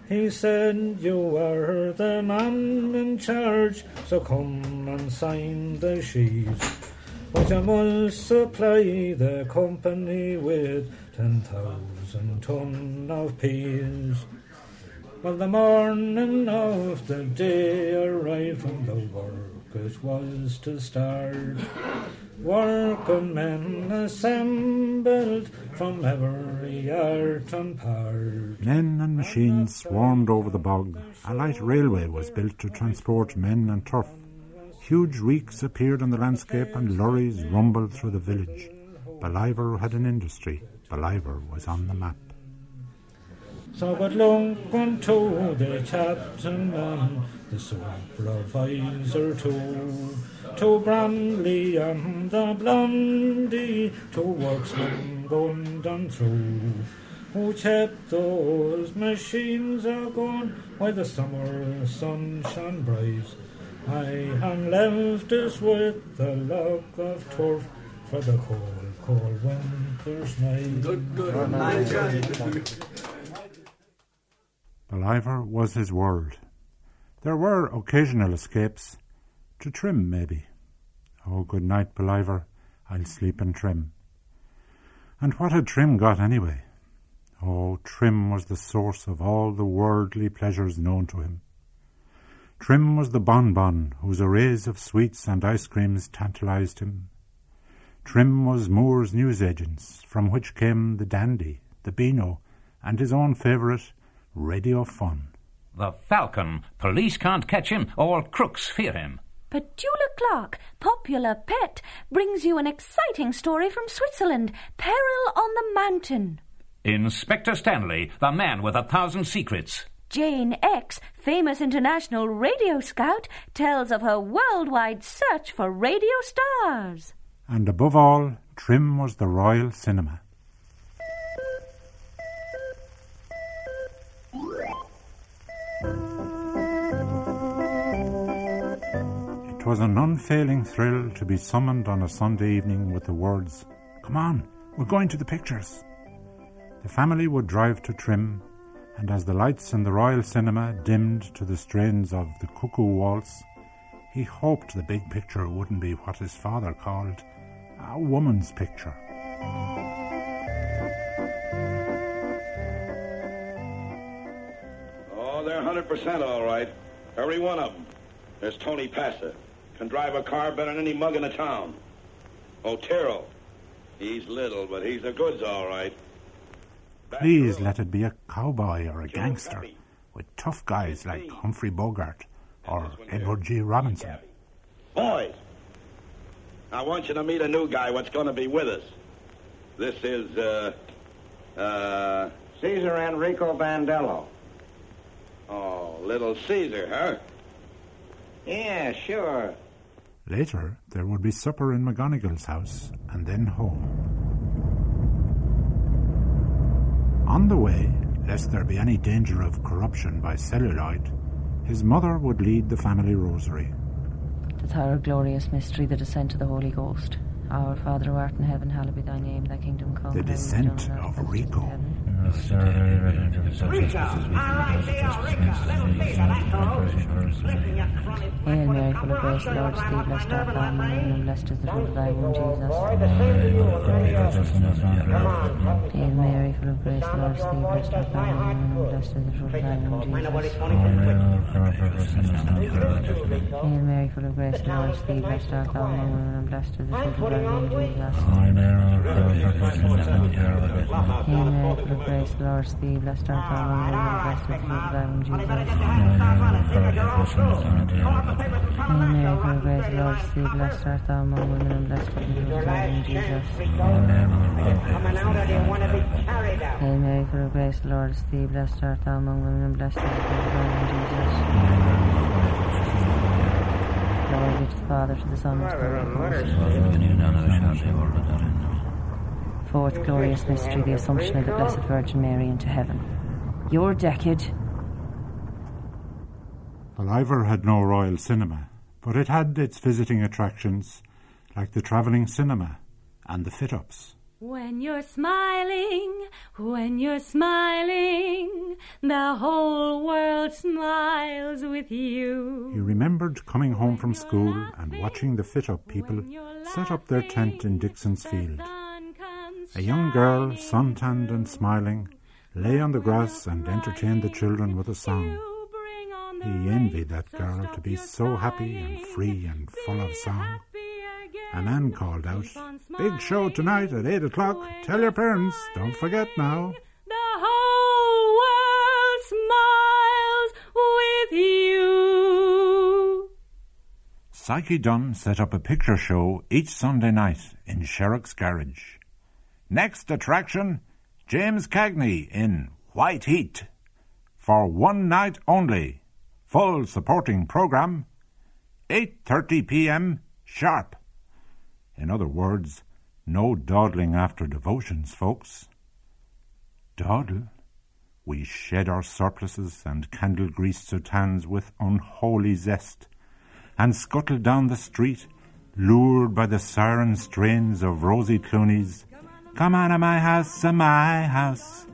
He 0.08 0.30
said, 0.30 0.96
You 1.00 1.36
are 1.36 1.92
the 1.92 2.22
man 2.22 2.94
in 2.94 3.18
charge, 3.18 3.84
so 4.06 4.20
come 4.20 4.88
and 4.88 5.12
sign 5.12 5.78
the 5.78 6.00
sheet. 6.00 6.48
But 7.32 7.48
you 7.50 7.60
must 7.60 8.26
supply 8.26 9.12
the 9.12 9.46
company 9.48 10.36
with 10.38 10.90
ten 11.14 11.42
thousand 11.42 12.42
ton 12.42 13.08
of 13.10 13.38
peas. 13.38 14.24
Well, 15.22 15.36
the 15.36 15.46
morning 15.46 16.48
of 16.48 17.06
the 17.06 17.24
day 17.24 17.94
arrived 17.94 18.64
when 18.64 18.86
the 18.86 18.94
work 19.14 20.02
was 20.02 20.58
to 20.58 20.80
start. 20.80 21.58
Workmen 22.42 23.92
assembled 23.92 25.50
from 25.74 26.04
every 26.04 26.90
art 26.90 27.52
and 27.52 27.78
part. 27.78 28.60
Men 28.64 28.98
and 29.02 29.14
machines 29.14 29.76
swarmed 29.76 30.30
over 30.30 30.48
the 30.48 30.58
bog. 30.58 30.98
A 31.28 31.34
light 31.34 31.60
railway 31.60 32.06
was 32.06 32.30
built 32.30 32.58
to 32.60 32.70
transport 32.70 33.36
men 33.36 33.68
and 33.68 33.84
turf. 33.84 34.06
Huge 34.80 35.18
reeks 35.18 35.62
appeared 35.62 36.02
on 36.02 36.08
the 36.08 36.16
landscape 36.16 36.74
and 36.74 36.96
lorries 36.96 37.44
rumbled 37.44 37.92
through 37.92 38.12
the 38.12 38.18
village. 38.18 38.70
Ballivor 39.20 39.78
had 39.78 39.92
an 39.92 40.06
industry. 40.06 40.62
Ballivor 40.90 41.42
was 41.52 41.68
on 41.68 41.86
the 41.88 41.94
map. 41.94 42.16
So 43.74 43.94
good 43.94 44.14
luck 44.16 44.74
unto 44.74 45.54
the 45.54 45.82
captain 45.86 46.74
and 46.74 47.22
the 47.50 47.58
supervisor 47.58 49.34
too. 49.34 50.14
To 50.56 50.80
Branley 50.80 51.76
and 51.78 52.30
the 52.30 52.54
Blondie, 52.58 53.92
to 54.12 54.20
worksmen 54.20 55.26
gone 55.28 55.80
down 55.80 56.10
through. 56.10 56.72
Who 57.32 57.52
kept 57.54 58.10
those 58.10 58.94
machines 58.94 59.84
a 59.84 60.10
going 60.14 60.50
while 60.78 60.92
the 60.92 61.04
summer 61.04 61.86
sun 61.86 62.44
shone 62.52 62.82
bright. 62.82 63.34
I 63.88 64.04
am 64.44 64.70
left 64.70 65.32
us 65.32 65.60
with 65.60 66.16
the 66.16 66.36
luck 66.36 66.98
of 66.98 67.36
turf 67.36 67.64
for 68.10 68.20
the 68.20 68.36
cold, 68.36 68.92
cold 69.02 69.40
winter's 69.42 70.38
night. 70.40 70.82
Good, 70.82 71.16
good 71.16 71.50
night, 71.50 73.06
Ballivor 74.90 75.44
was 75.44 75.74
his 75.74 75.92
world. 75.92 76.38
There 77.22 77.36
were 77.36 77.66
occasional 77.66 78.32
escapes. 78.32 78.98
To 79.60 79.70
Trim, 79.70 80.10
maybe. 80.10 80.46
Oh, 81.24 81.44
good 81.44 81.62
night, 81.62 81.94
Ballivor. 81.94 82.46
I'll 82.88 83.04
sleep 83.04 83.40
in 83.40 83.52
Trim. 83.52 83.92
And 85.20 85.34
what 85.34 85.52
had 85.52 85.66
Trim 85.66 85.96
got 85.96 86.18
anyway? 86.18 86.64
Oh, 87.40 87.78
Trim 87.84 88.30
was 88.30 88.46
the 88.46 88.56
source 88.56 89.06
of 89.06 89.22
all 89.22 89.52
the 89.52 89.64
worldly 89.64 90.28
pleasures 90.28 90.76
known 90.76 91.06
to 91.06 91.20
him. 91.20 91.42
Trim 92.58 92.96
was 92.96 93.10
the 93.10 93.20
bonbon 93.20 93.94
whose 94.00 94.20
arrays 94.20 94.66
of 94.66 94.78
sweets 94.78 95.28
and 95.28 95.44
ice 95.44 95.66
creams 95.68 96.08
tantalized 96.08 96.80
him. 96.80 97.10
Trim 98.04 98.44
was 98.44 98.68
Moore's 98.68 99.14
newsagents, 99.14 100.02
from 100.06 100.30
which 100.30 100.54
came 100.54 100.96
the 100.96 101.06
Dandy, 101.06 101.60
the 101.84 101.92
Beano, 101.92 102.40
and 102.82 102.98
his 102.98 103.12
own 103.12 103.34
favourite, 103.34 103.92
Radio 104.34 104.84
Fun. 104.84 105.28
The 105.76 105.92
Falcon. 105.92 106.62
Police 106.78 107.16
can't 107.16 107.48
catch 107.48 107.70
him. 107.70 107.88
All 107.96 108.22
crooks 108.22 108.68
fear 108.68 108.92
him. 108.92 109.20
Petula 109.50 110.08
Clark, 110.16 110.58
popular 110.78 111.34
pet, 111.34 111.82
brings 112.12 112.44
you 112.44 112.56
an 112.58 112.66
exciting 112.66 113.32
story 113.32 113.68
from 113.68 113.84
Switzerland 113.88 114.52
Peril 114.76 115.32
on 115.34 115.50
the 115.54 115.74
Mountain. 115.74 116.40
Inspector 116.84 117.54
Stanley, 117.56 118.10
the 118.20 118.30
man 118.30 118.62
with 118.62 118.76
a 118.76 118.84
thousand 118.84 119.24
secrets. 119.24 119.86
Jane 120.08 120.56
X, 120.62 121.00
famous 121.12 121.60
international 121.60 122.28
radio 122.28 122.80
scout, 122.80 123.28
tells 123.54 123.90
of 123.90 124.02
her 124.02 124.20
worldwide 124.20 125.02
search 125.04 125.52
for 125.52 125.70
radio 125.70 126.08
stars. 126.22 127.12
And 127.48 127.68
above 127.68 127.96
all, 127.96 128.36
Trim 128.56 128.98
was 128.98 129.16
the 129.16 129.26
Royal 129.26 129.70
Cinema. 129.72 130.20
Was 139.70 139.78
an 139.78 139.98
unfailing 139.98 140.64
thrill 140.64 141.08
to 141.12 141.24
be 141.24 141.36
summoned 141.36 141.86
on 141.86 142.02
a 142.02 142.08
Sunday 142.08 142.56
evening 142.56 142.92
with 142.92 143.04
the 143.04 143.14
words, 143.14 143.66
Come 144.02 144.16
on, 144.16 144.48
we're 144.76 144.84
going 144.84 145.06
to 145.06 145.16
the 145.16 145.24
pictures. 145.24 145.84
The 146.82 146.88
family 146.88 147.28
would 147.28 147.46
drive 147.46 147.80
to 147.82 147.92
Trim, 147.92 148.42
and 148.96 149.12
as 149.12 149.24
the 149.24 149.32
lights 149.32 149.72
in 149.72 149.84
the 149.84 149.92
Royal 149.92 150.24
Cinema 150.24 150.74
dimmed 150.82 151.32
to 151.36 151.44
the 151.44 151.56
strains 151.56 152.12
of 152.12 152.26
the 152.40 152.48
Cuckoo 152.48 152.82
Waltz, 152.82 153.44
He 154.12 154.24
hoped 154.24 154.74
the 154.74 154.82
big 154.82 155.08
picture 155.08 155.48
wouldn't 155.48 155.78
be 155.78 155.92
what 155.92 156.16
his 156.16 156.34
father 156.34 156.72
called 156.72 157.22
a 157.78 157.96
woman's 157.96 158.50
picture. 158.50 158.92
Oh, 165.14 165.44
they're 165.44 165.62
100% 165.62 166.26
all 166.26 166.42
right. 166.42 166.68
Every 167.16 167.38
one 167.38 167.60
of 167.60 167.72
them. 167.72 167.86
There's 168.40 168.56
Tony 168.56 168.88
Passa. 168.88 169.32
Can 169.80 169.88
drive 169.88 170.14
a 170.14 170.22
car 170.22 170.52
better 170.52 170.74
than 170.74 170.86
any 170.86 170.92
mug 170.92 171.16
in 171.16 171.22
the 171.22 171.30
town. 171.30 171.72
Otero. 172.66 173.24
He's 173.98 174.28
little, 174.28 174.66
but 174.66 174.84
he's 174.84 175.00
the 175.00 175.10
goods 175.10 175.42
all 175.42 175.68
right. 175.68 175.94
Please 177.10 177.58
let 177.60 177.78
it 177.78 177.90
be 177.90 178.02
a 178.02 178.12
cowboy 178.28 178.88
or 178.88 179.00
a 179.00 179.08
gangster 179.08 179.64
with 180.12 180.26
tough 180.36 180.66
guys 180.66 181.06
like 181.06 181.26
Humphrey 181.30 181.70
Bogart 181.70 182.26
or 182.68 182.92
Edward 183.08 183.42
G. 183.42 183.62
Robinson. 183.62 184.18
Boys, 184.94 185.32
I 186.72 186.82
want 186.82 187.08
you 187.08 187.14
to 187.14 187.24
meet 187.24 187.40
a 187.40 187.48
new 187.48 187.66
guy 187.66 187.90
what's 187.90 188.10
going 188.10 188.26
to 188.26 188.34
be 188.34 188.48
with 188.48 188.68
us. 188.68 188.82
This 189.78 189.94
is, 190.04 190.36
uh, 190.36 190.72
uh... 191.56 192.28
Caesar 192.60 192.96
Enrico 192.98 193.56
Bandello. 193.56 194.26
Oh, 195.48 195.96
little 196.02 196.36
Caesar, 196.46 196.86
huh? 196.86 197.16
Yeah, 198.44 198.92
sure. 198.92 199.54
Later, 200.30 200.78
there 200.90 201.06
would 201.06 201.22
be 201.22 201.32
supper 201.32 201.74
in 201.74 201.84
McGonagall's 201.84 202.44
house 202.44 202.92
and 203.10 203.26
then 203.26 203.46
home. 203.46 203.82
On 207.26 207.48
the 207.48 207.56
way, 207.56 207.92
lest 208.28 208.52
there 208.52 208.64
be 208.64 208.78
any 208.78 208.96
danger 208.96 209.42
of 209.42 209.64
corruption 209.64 210.20
by 210.20 210.36
celluloid, 210.36 211.10
his 211.64 211.82
mother 211.82 212.16
would 212.16 212.40
lead 212.40 212.68
the 212.68 212.76
family 212.76 213.16
rosary. 213.16 213.74
The 214.62 214.68
third 214.68 215.02
glorious 215.02 215.50
mystery, 215.50 215.86
the 215.86 215.96
descent 215.96 216.34
of 216.34 216.38
the 216.38 216.46
Holy 216.46 216.70
Ghost. 216.70 217.18
Our 217.50 217.74
Father 217.74 218.12
who 218.12 218.16
art 218.16 218.34
in 218.38 218.44
heaven, 218.44 218.70
hallowed 218.70 218.94
be 218.94 219.02
thy 219.02 219.18
name, 219.18 219.46
thy 219.46 219.56
kingdom 219.56 219.96
come. 219.96 220.14
The 220.14 220.22
descent 220.22 220.88
of 220.90 221.18
Rico. 221.28 221.60
Hail 228.40 228.66
Mary, 228.66 228.92
full 228.94 229.12
of 229.12 229.20
grace, 229.20 229.46
Lord 229.46 229.74
is 229.74 229.80
thee, 229.80 230.02
blessed 230.06 230.30
art 230.32 230.46
thou 230.46 230.60
among 230.60 230.88
women, 230.90 231.12
and 231.12 231.24
blessed 231.24 231.50
is 231.50 231.58
the 231.60 231.66
fruit 231.70 231.88
of 231.88 231.94
thy 231.94 232.10
womb, 232.10 232.34
Jesus. 232.34 232.70
Hail 235.92 236.10
Mary, 236.10 236.52
full 236.58 236.68
of 236.70 236.82
grace, 236.82 237.04
Lord 237.04 237.36
is 237.36 237.44
thee, 237.44 237.60
blessed 237.60 237.94
art 237.94 238.12
thou 238.12 238.20
among 238.20 238.48
women, 238.48 238.74
and 238.74 238.90
blessed 238.90 239.16
is 239.16 239.24
the 239.24 239.32
fruit 239.32 239.54
of 239.54 239.62
thy 239.62 239.76
womb, 239.76 240.00
Jesus. 240.00 240.54
Hail 243.50 243.80
Mary, 243.80 244.08
full 244.08 244.24
of 244.24 244.34
grace, 244.34 244.60
Lord 244.66 244.90
is 244.90 245.02
thee, 245.02 245.20
blessed 245.20 245.52
art 245.52 245.72
thou 245.72 245.84
among 245.84 246.10
women, 246.10 246.34
and 246.34 246.48
blessed 246.48 246.74
is 246.80 246.88
the 246.88 246.94
fruit 246.96 247.32
of 247.32 247.40
thy 247.40 247.50
womb, 247.50 247.70
Jesus. 247.70 248.16
Hail 248.20 248.52
Mary, 248.52 248.88
full 248.90 249.06
of 249.06 249.14
grace, 249.14 249.40
Lord 249.40 249.40
is 249.40 249.42
thee, 249.42 249.60
blessed 249.60 249.72
art 249.72 249.92
thou 249.94 250.00
among 250.00 250.06
women, 250.10 250.34
and 250.34 250.58
blessed 250.60 250.80
is 250.80 250.86
the 250.90 250.94
fruit 251.16 251.32
of 251.32 251.32
thy 251.32 251.52
womb, 251.60 251.76
Jesus. 251.80 252.09
The 252.10 252.44
Lord 252.44 252.66
is 252.66 252.74
thee, 252.74 252.98
blessed 252.98 253.30
art 253.30 253.54
thou 253.54 253.62
among 253.70 253.90
women, 253.90 254.02
and 254.02 254.20
blessed 254.22 254.42
is 254.42 254.48
the 254.48 254.58
fruit 254.58 254.82
of 254.82 254.92
thy 254.92 255.04
womb, 255.06 255.22
Jesus. 255.22 255.46
Hail 266.80 266.96
Mary, 266.98 267.24
full 267.30 267.46
of 267.46 267.52
grace, 267.52 267.78
the 267.80 267.88
Lord 267.88 268.10
is 268.10 268.22
thee, 268.30 268.46
blessed 268.46 268.82
art 268.82 269.04
thou 269.04 269.18
among 269.18 269.40
women, 269.40 269.62
and 269.62 269.76
blessed 269.78 269.96
is 269.96 270.02
the 270.02 270.08
fruit 270.08 270.44
of 270.46 270.52
thy 270.52 270.64
womb, 270.66 270.86
Jesus. 270.90 271.32
Glory 274.30 274.52
be 274.58 274.66
to 274.66 274.76
the 274.76 274.86
Father, 274.86 275.14
to 275.14 275.26
the 275.28 275.36
Son, 275.36 275.60
and 275.60 275.70
to 275.70 275.76
the 275.76 275.82
Holy 275.84 276.40
Ghost. 278.76 278.89
Fourth 279.72 280.02
glorious 280.04 280.44
mystery, 280.48 280.82
the 280.82 280.94
Assumption 280.94 281.36
of 281.36 281.46
the 281.46 281.52
Blessed 281.52 281.78
Virgin 281.80 282.20
Mary 282.20 282.48
into 282.48 282.66
heaven. 282.66 283.00
Your 283.70 283.94
decade. 283.94 284.52
Ballivor 286.98 287.46
had 287.46 287.64
no 287.64 287.80
royal 287.80 288.16
cinema, 288.16 288.68
but 289.00 289.16
it 289.16 289.28
had 289.28 289.56
its 289.56 289.78
visiting 289.78 290.22
attractions, 290.22 291.04
like 291.54 291.70
the 291.70 291.80
travelling 291.80 292.26
cinema 292.26 292.78
and 293.28 293.44
the 293.44 293.50
fit-ups. 293.52 294.16
When 294.40 294.80
you're 294.80 295.02
smiling, 295.02 296.26
when 296.56 296.98
you're 296.98 297.20
smiling, 297.20 298.76
the 299.02 299.36
whole 299.36 300.04
world 300.04 300.52
smiles 300.52 301.62
with 301.62 301.92
you. 301.92 302.70
He 302.72 302.80
remembered 302.80 303.46
coming 303.46 303.74
home 303.74 303.96
from 303.96 304.14
school 304.14 304.52
and 304.78 304.98
watching 305.00 305.36
the 305.36 305.44
fit-up 305.44 305.86
people 305.86 306.24
set 306.74 306.90
up 306.90 307.06
their 307.06 307.22
tent 307.22 307.64
in 307.64 307.78
Dixon's 307.78 308.24
Field. 308.24 308.60
A 309.76 309.80
young 309.80 310.10
girl, 310.10 310.56
suntanned 310.56 311.30
and 311.30 311.48
smiling, 311.48 312.08
lay 312.56 312.80
on 312.80 312.90
the 312.90 312.98
grass 312.98 313.46
and 313.46 313.68
entertained 313.68 314.22
the 314.22 314.28
children 314.28 314.76
with 314.76 314.88
a 314.88 314.96
song. 314.96 315.38
He 316.42 316.68
envied 316.68 317.08
that 317.10 317.30
girl 317.30 317.70
to 317.72 317.80
be 317.80 317.94
so 317.94 318.34
happy 318.34 318.76
and 318.78 319.00
free 319.00 319.46
and 319.46 319.70
full 319.86 320.00
of 320.00 320.12
song. 320.16 320.58
A 321.52 321.62
man 321.62 321.92
called 321.92 322.26
out, 322.26 322.46
Big 322.98 323.20
show 323.20 323.48
tonight 323.48 323.92
at 323.92 324.06
eight 324.06 324.24
o'clock. 324.24 324.58
Tell 324.82 325.00
your 325.00 325.12
parents, 325.12 325.56
don't 325.76 325.96
forget 325.96 326.28
now. 326.36 326.74
The 327.06 327.14
whole 327.38 328.36
world 328.40 329.22
smiles 329.30 330.52
with 330.74 331.32
you. 331.38 333.30
Psyche 334.32 334.78
Dunn 334.78 335.14
set 335.14 335.38
up 335.38 335.54
a 335.54 335.60
picture 335.60 335.96
show 335.96 336.42
each 336.50 336.70
Sunday 336.70 337.12
night 337.12 337.54
in 337.66 337.84
Sherrock's 337.84 338.32
garage. 338.34 338.99
Next 339.72 340.10
attraction, 340.10 340.80
James 341.28 341.68
Cagney 341.68 342.28
in 342.28 342.70
White 342.88 343.26
Heat. 343.26 343.66
For 344.36 344.66
one 344.66 345.08
night 345.08 345.38
only. 345.46 346.02
Full 346.44 346.86
supporting 346.86 347.46
program. 347.46 348.06
8.30 348.88 349.68
p.m. 349.68 350.20
sharp. 350.44 350.96
In 351.96 352.10
other 352.10 352.26
words, 352.26 352.82
no 353.24 353.54
dawdling 353.54 354.16
after 354.16 354.48
devotions, 354.48 355.14
folks. 355.14 355.68
Dawdle? 356.96 357.48
We 358.26 358.42
shed 358.42 358.88
our 358.88 359.04
surplices 359.04 359.84
and 359.86 360.10
candle 360.10 360.48
greased 360.48 360.90
soutanes 360.90 361.46
with 361.46 361.70
unholy 361.78 362.56
zest, 362.56 363.06
and 363.78 363.94
scuttled 363.94 364.42
down 364.42 364.66
the 364.66 364.74
street, 364.74 365.28
lured 365.76 366.34
by 366.34 366.46
the 366.46 366.58
siren 366.58 367.14
strains 367.14 367.84
of 367.84 368.02
Rosie 368.02 368.40
Clooney's 368.40 369.06
Come 369.54 369.74
on 369.74 369.90
to 369.90 369.98
my 369.98 370.18
house, 370.18 370.60
to 370.62 370.72
my 370.72 371.22
house, 371.24 371.86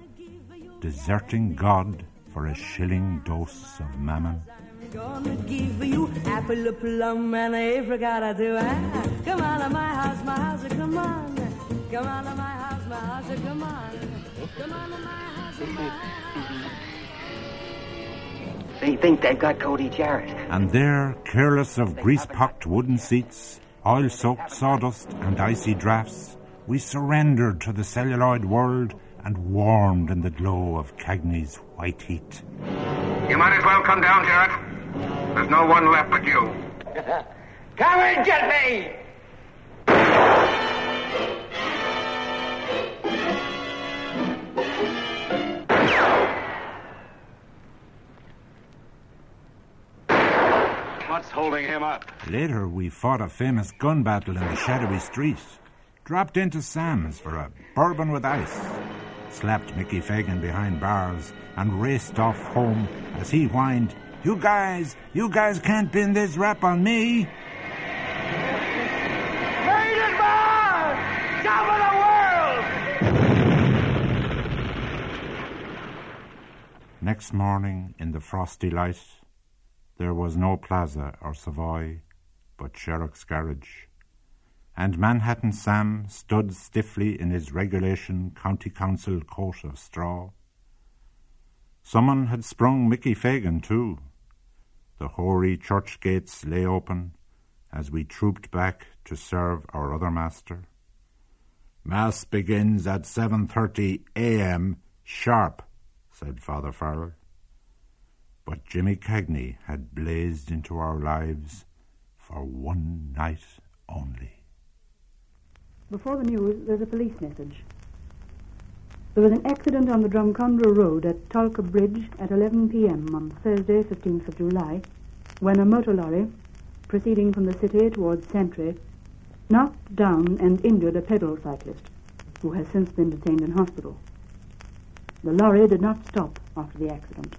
deserting 0.80 1.54
God 1.54 2.04
for 2.32 2.46
a 2.46 2.54
shilling 2.54 3.22
dose 3.24 3.80
of 3.80 3.98
mammon. 3.98 4.42
Gonna 4.92 5.34
give 5.48 5.84
you 5.84 6.10
apple, 6.26 6.68
a 6.68 6.72
plum, 6.72 7.34
and 7.34 7.54
a 7.54 7.78
apricot 7.78 8.22
or 8.22 8.34
two. 8.34 8.56
Ah, 8.58 9.06
Come 9.24 9.40
on 9.40 9.62
of 9.62 9.72
my 9.72 9.88
house, 9.94 10.24
my 10.24 10.38
house, 10.38 10.64
come 10.68 10.96
on. 10.98 11.36
Come 11.90 12.06
on 12.06 12.24
to 12.24 12.34
my 12.34 12.42
house, 12.42 12.86
my 12.88 12.96
house, 12.96 13.40
come 13.42 13.62
on. 13.62 13.90
Come 14.58 14.72
on 14.72 14.90
to 14.90 14.98
my 14.98 15.10
house, 15.10 15.60
my 15.60 15.88
house. 15.88 16.72
They 18.80 18.96
think 18.96 19.22
they've 19.22 19.38
got 19.38 19.58
Cody 19.58 19.88
Jarrett. 19.88 20.30
And 20.50 20.70
there, 20.70 21.16
careless 21.24 21.78
of 21.78 21.96
grease-pocked 21.96 22.66
wooden 22.66 22.98
seats, 22.98 23.58
oil-soaked 23.84 24.52
sawdust, 24.52 25.10
and 25.22 25.40
icy 25.40 25.74
draughts, 25.74 26.35
we 26.66 26.78
surrendered 26.78 27.60
to 27.60 27.72
the 27.72 27.84
celluloid 27.84 28.44
world 28.44 28.94
and 29.24 29.38
warmed 29.38 30.10
in 30.10 30.20
the 30.20 30.30
glow 30.30 30.76
of 30.76 30.96
Cagney's 30.96 31.56
white 31.76 32.02
heat. 32.02 32.42
You 33.28 33.36
might 33.36 33.56
as 33.56 33.64
well 33.64 33.82
come 33.82 34.00
down, 34.00 34.24
Jarrett. 34.24 35.34
There's 35.34 35.50
no 35.50 35.66
one 35.66 35.90
left 35.90 36.10
but 36.10 36.24
you. 36.24 36.40
Come 37.76 38.00
and 38.00 38.24
get 38.24 38.48
me! 38.48 38.92
What's 51.08 51.30
holding 51.30 51.66
him 51.66 51.82
up? 51.82 52.10
Later, 52.30 52.66
we 52.68 52.88
fought 52.88 53.20
a 53.20 53.28
famous 53.28 53.72
gun 53.72 54.02
battle 54.02 54.36
in 54.36 54.44
the 54.46 54.56
shadowy 54.56 54.98
street, 54.98 55.38
dropped 56.06 56.36
into 56.36 56.62
Sam's 56.62 57.18
for 57.18 57.34
a 57.34 57.50
bourbon 57.74 58.12
with 58.12 58.24
ice, 58.24 58.60
slapped 59.28 59.74
Mickey 59.76 60.00
Fagan 60.00 60.40
behind 60.40 60.78
bars, 60.80 61.32
and 61.56 61.82
raced 61.82 62.20
off 62.20 62.40
home 62.54 62.86
as 63.16 63.28
he 63.28 63.46
whined, 63.46 63.92
You 64.22 64.36
guys, 64.36 64.94
you 65.14 65.28
guys 65.28 65.58
can't 65.58 65.90
pin 65.90 66.12
this 66.12 66.36
rap 66.36 66.62
on 66.62 66.84
me. 66.84 67.28
Rated 69.66 70.16
Bar! 70.16 70.94
Top 71.42 71.66
of 71.74 71.78
the 71.82 71.92
world! 72.04 72.64
Next 77.00 77.32
morning, 77.32 77.96
in 77.98 78.12
the 78.12 78.20
frosty 78.20 78.70
light, 78.70 79.02
there 79.98 80.14
was 80.14 80.36
no 80.36 80.56
Plaza 80.56 81.18
or 81.20 81.34
Savoy 81.34 82.02
but 82.56 82.76
Sherrock's 82.76 83.24
garage. 83.24 83.85
And 84.76 84.98
Manhattan 84.98 85.52
Sam 85.52 86.04
stood 86.08 86.54
stiffly 86.54 87.18
in 87.18 87.30
his 87.30 87.52
regulation 87.52 88.32
county 88.34 88.68
council 88.68 89.20
coat 89.22 89.64
of 89.64 89.78
straw. 89.78 90.30
Someone 91.82 92.26
had 92.26 92.44
sprung 92.44 92.88
Mickey 92.88 93.14
Fagan, 93.14 93.60
too. 93.60 93.98
The 94.98 95.08
hoary 95.08 95.56
church 95.56 96.00
gates 96.00 96.44
lay 96.44 96.66
open 96.66 97.14
as 97.72 97.90
we 97.90 98.04
trooped 98.04 98.50
back 98.50 98.86
to 99.04 99.16
serve 99.16 99.64
our 99.70 99.94
other 99.94 100.10
master. 100.10 100.64
Mass 101.84 102.24
begins 102.24 102.86
at 102.86 103.02
7.30 103.02 104.02
a.m. 104.16 104.78
sharp, 105.04 105.62
said 106.10 106.42
Father 106.42 106.72
Farrell. 106.72 107.12
But 108.44 108.64
Jimmy 108.64 108.96
Cagney 108.96 109.58
had 109.66 109.94
blazed 109.94 110.50
into 110.50 110.76
our 110.76 110.98
lives 110.98 111.64
for 112.16 112.44
one 112.44 113.14
night 113.16 113.44
only. 113.88 114.35
Before 115.88 116.16
the 116.16 116.24
news, 116.24 116.66
there's 116.66 116.80
a 116.80 116.86
police 116.86 117.14
message. 117.20 117.62
There 119.14 119.22
was 119.22 119.32
an 119.32 119.46
accident 119.46 119.88
on 119.88 120.02
the 120.02 120.08
Drumcondra 120.08 120.76
Road 120.76 121.06
at 121.06 121.28
Tolka 121.28 121.62
Bridge 121.62 122.10
at 122.18 122.32
11 122.32 122.70
p.m. 122.70 123.14
on 123.14 123.30
Thursday, 123.44 123.84
15th 123.84 124.26
of 124.26 124.36
July, 124.36 124.82
when 125.38 125.60
a 125.60 125.64
motor 125.64 125.94
lorry, 125.94 126.26
proceeding 126.88 127.32
from 127.32 127.44
the 127.44 127.56
city 127.60 127.88
towards 127.88 128.28
Santry, 128.32 128.76
knocked 129.48 129.94
down 129.94 130.36
and 130.40 130.64
injured 130.66 130.96
a 130.96 131.02
pedal 131.02 131.38
cyclist, 131.40 131.84
who 132.42 132.50
has 132.50 132.66
since 132.72 132.90
been 132.90 133.10
detained 133.10 133.42
in 133.42 133.52
hospital. 133.52 133.96
The 135.22 135.34
lorry 135.34 135.68
did 135.68 135.82
not 135.82 136.04
stop 136.08 136.40
after 136.56 136.78
the 136.78 136.92
accident. 136.92 137.36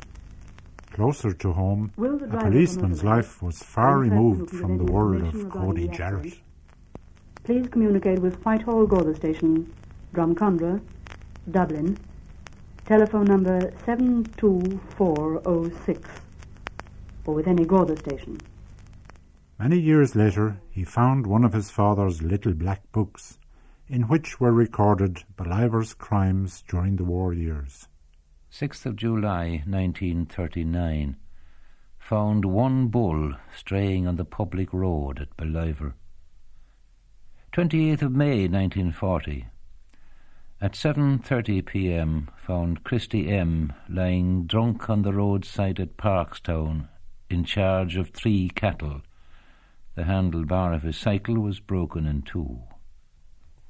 Closer 0.94 1.34
to 1.34 1.52
home, 1.52 1.92
the 1.98 2.30
a 2.32 2.40
policeman's 2.46 3.04
life 3.04 3.44
was 3.44 3.62
far 3.62 4.04
and 4.04 4.12
the 4.14 4.16
person 4.16 4.24
removed 4.26 4.52
from 4.52 4.78
the 4.78 4.90
world 4.90 5.36
of 5.36 5.50
Cody 5.50 5.90
Jarrett. 5.90 6.47
Accident. 7.48 7.64
Please 7.64 7.72
communicate 7.72 8.20
with 8.20 8.44
Whitehall 8.46 8.86
Garda 8.86 9.16
Station, 9.16 9.74
Drumcondra, 10.14 10.82
Dublin. 11.50 11.98
Telephone 12.86 13.24
number 13.26 13.72
72406 13.86 16.10
or 17.26 17.34
with 17.34 17.48
any 17.48 17.66
Garda 17.66 17.98
station. 17.98 18.38
Many 19.60 19.80
years 19.80 20.16
later, 20.16 20.62
he 20.70 20.86
found 20.86 21.28
one 21.28 21.44
of 21.44 21.52
his 21.54 21.70
father's 21.70 22.22
little 22.22 22.54
black 22.54 22.90
books, 22.94 23.38
in 23.90 24.04
which 24.04 24.40
were 24.40 24.54
recorded 24.54 25.26
Ballivor's 25.36 25.94
crimes 25.94 26.64
during 26.70 26.96
the 26.96 27.04
war 27.04 27.34
years. 27.34 27.90
6th 28.52 28.86
of 28.86 28.96
July 28.96 29.64
1939 29.66 31.18
found 32.00 32.46
one 32.46 32.88
bull 32.88 33.34
straying 33.54 34.08
on 34.08 34.16
the 34.16 34.24
public 34.24 34.72
road 34.72 35.20
at 35.20 35.36
Ballivor. 35.36 35.96
28th 37.54 38.04
of 38.04 38.12
May 38.12 38.48
1940 38.48 39.48
at 40.60 40.74
7:30 40.74 41.66
p.m. 41.66 42.30
found 42.36 42.84
Christy 42.84 43.30
M 43.30 43.74
lying 43.88 44.46
drunk 44.46 44.90
on 44.90 45.02
the 45.02 45.14
roadside 45.14 45.80
at 45.80 45.98
Parkstown 45.98 46.90
in 47.30 47.44
charge 47.44 47.96
of 47.96 48.10
three 48.10 48.50
cattle. 48.50 49.02
The 49.96 50.04
handlebar 50.04 50.74
of 50.74 50.84
his 50.84 50.98
cycle 50.98 51.36
was 51.36 51.60
broken 51.60 52.06
in 52.06 52.22
two. 52.22 52.60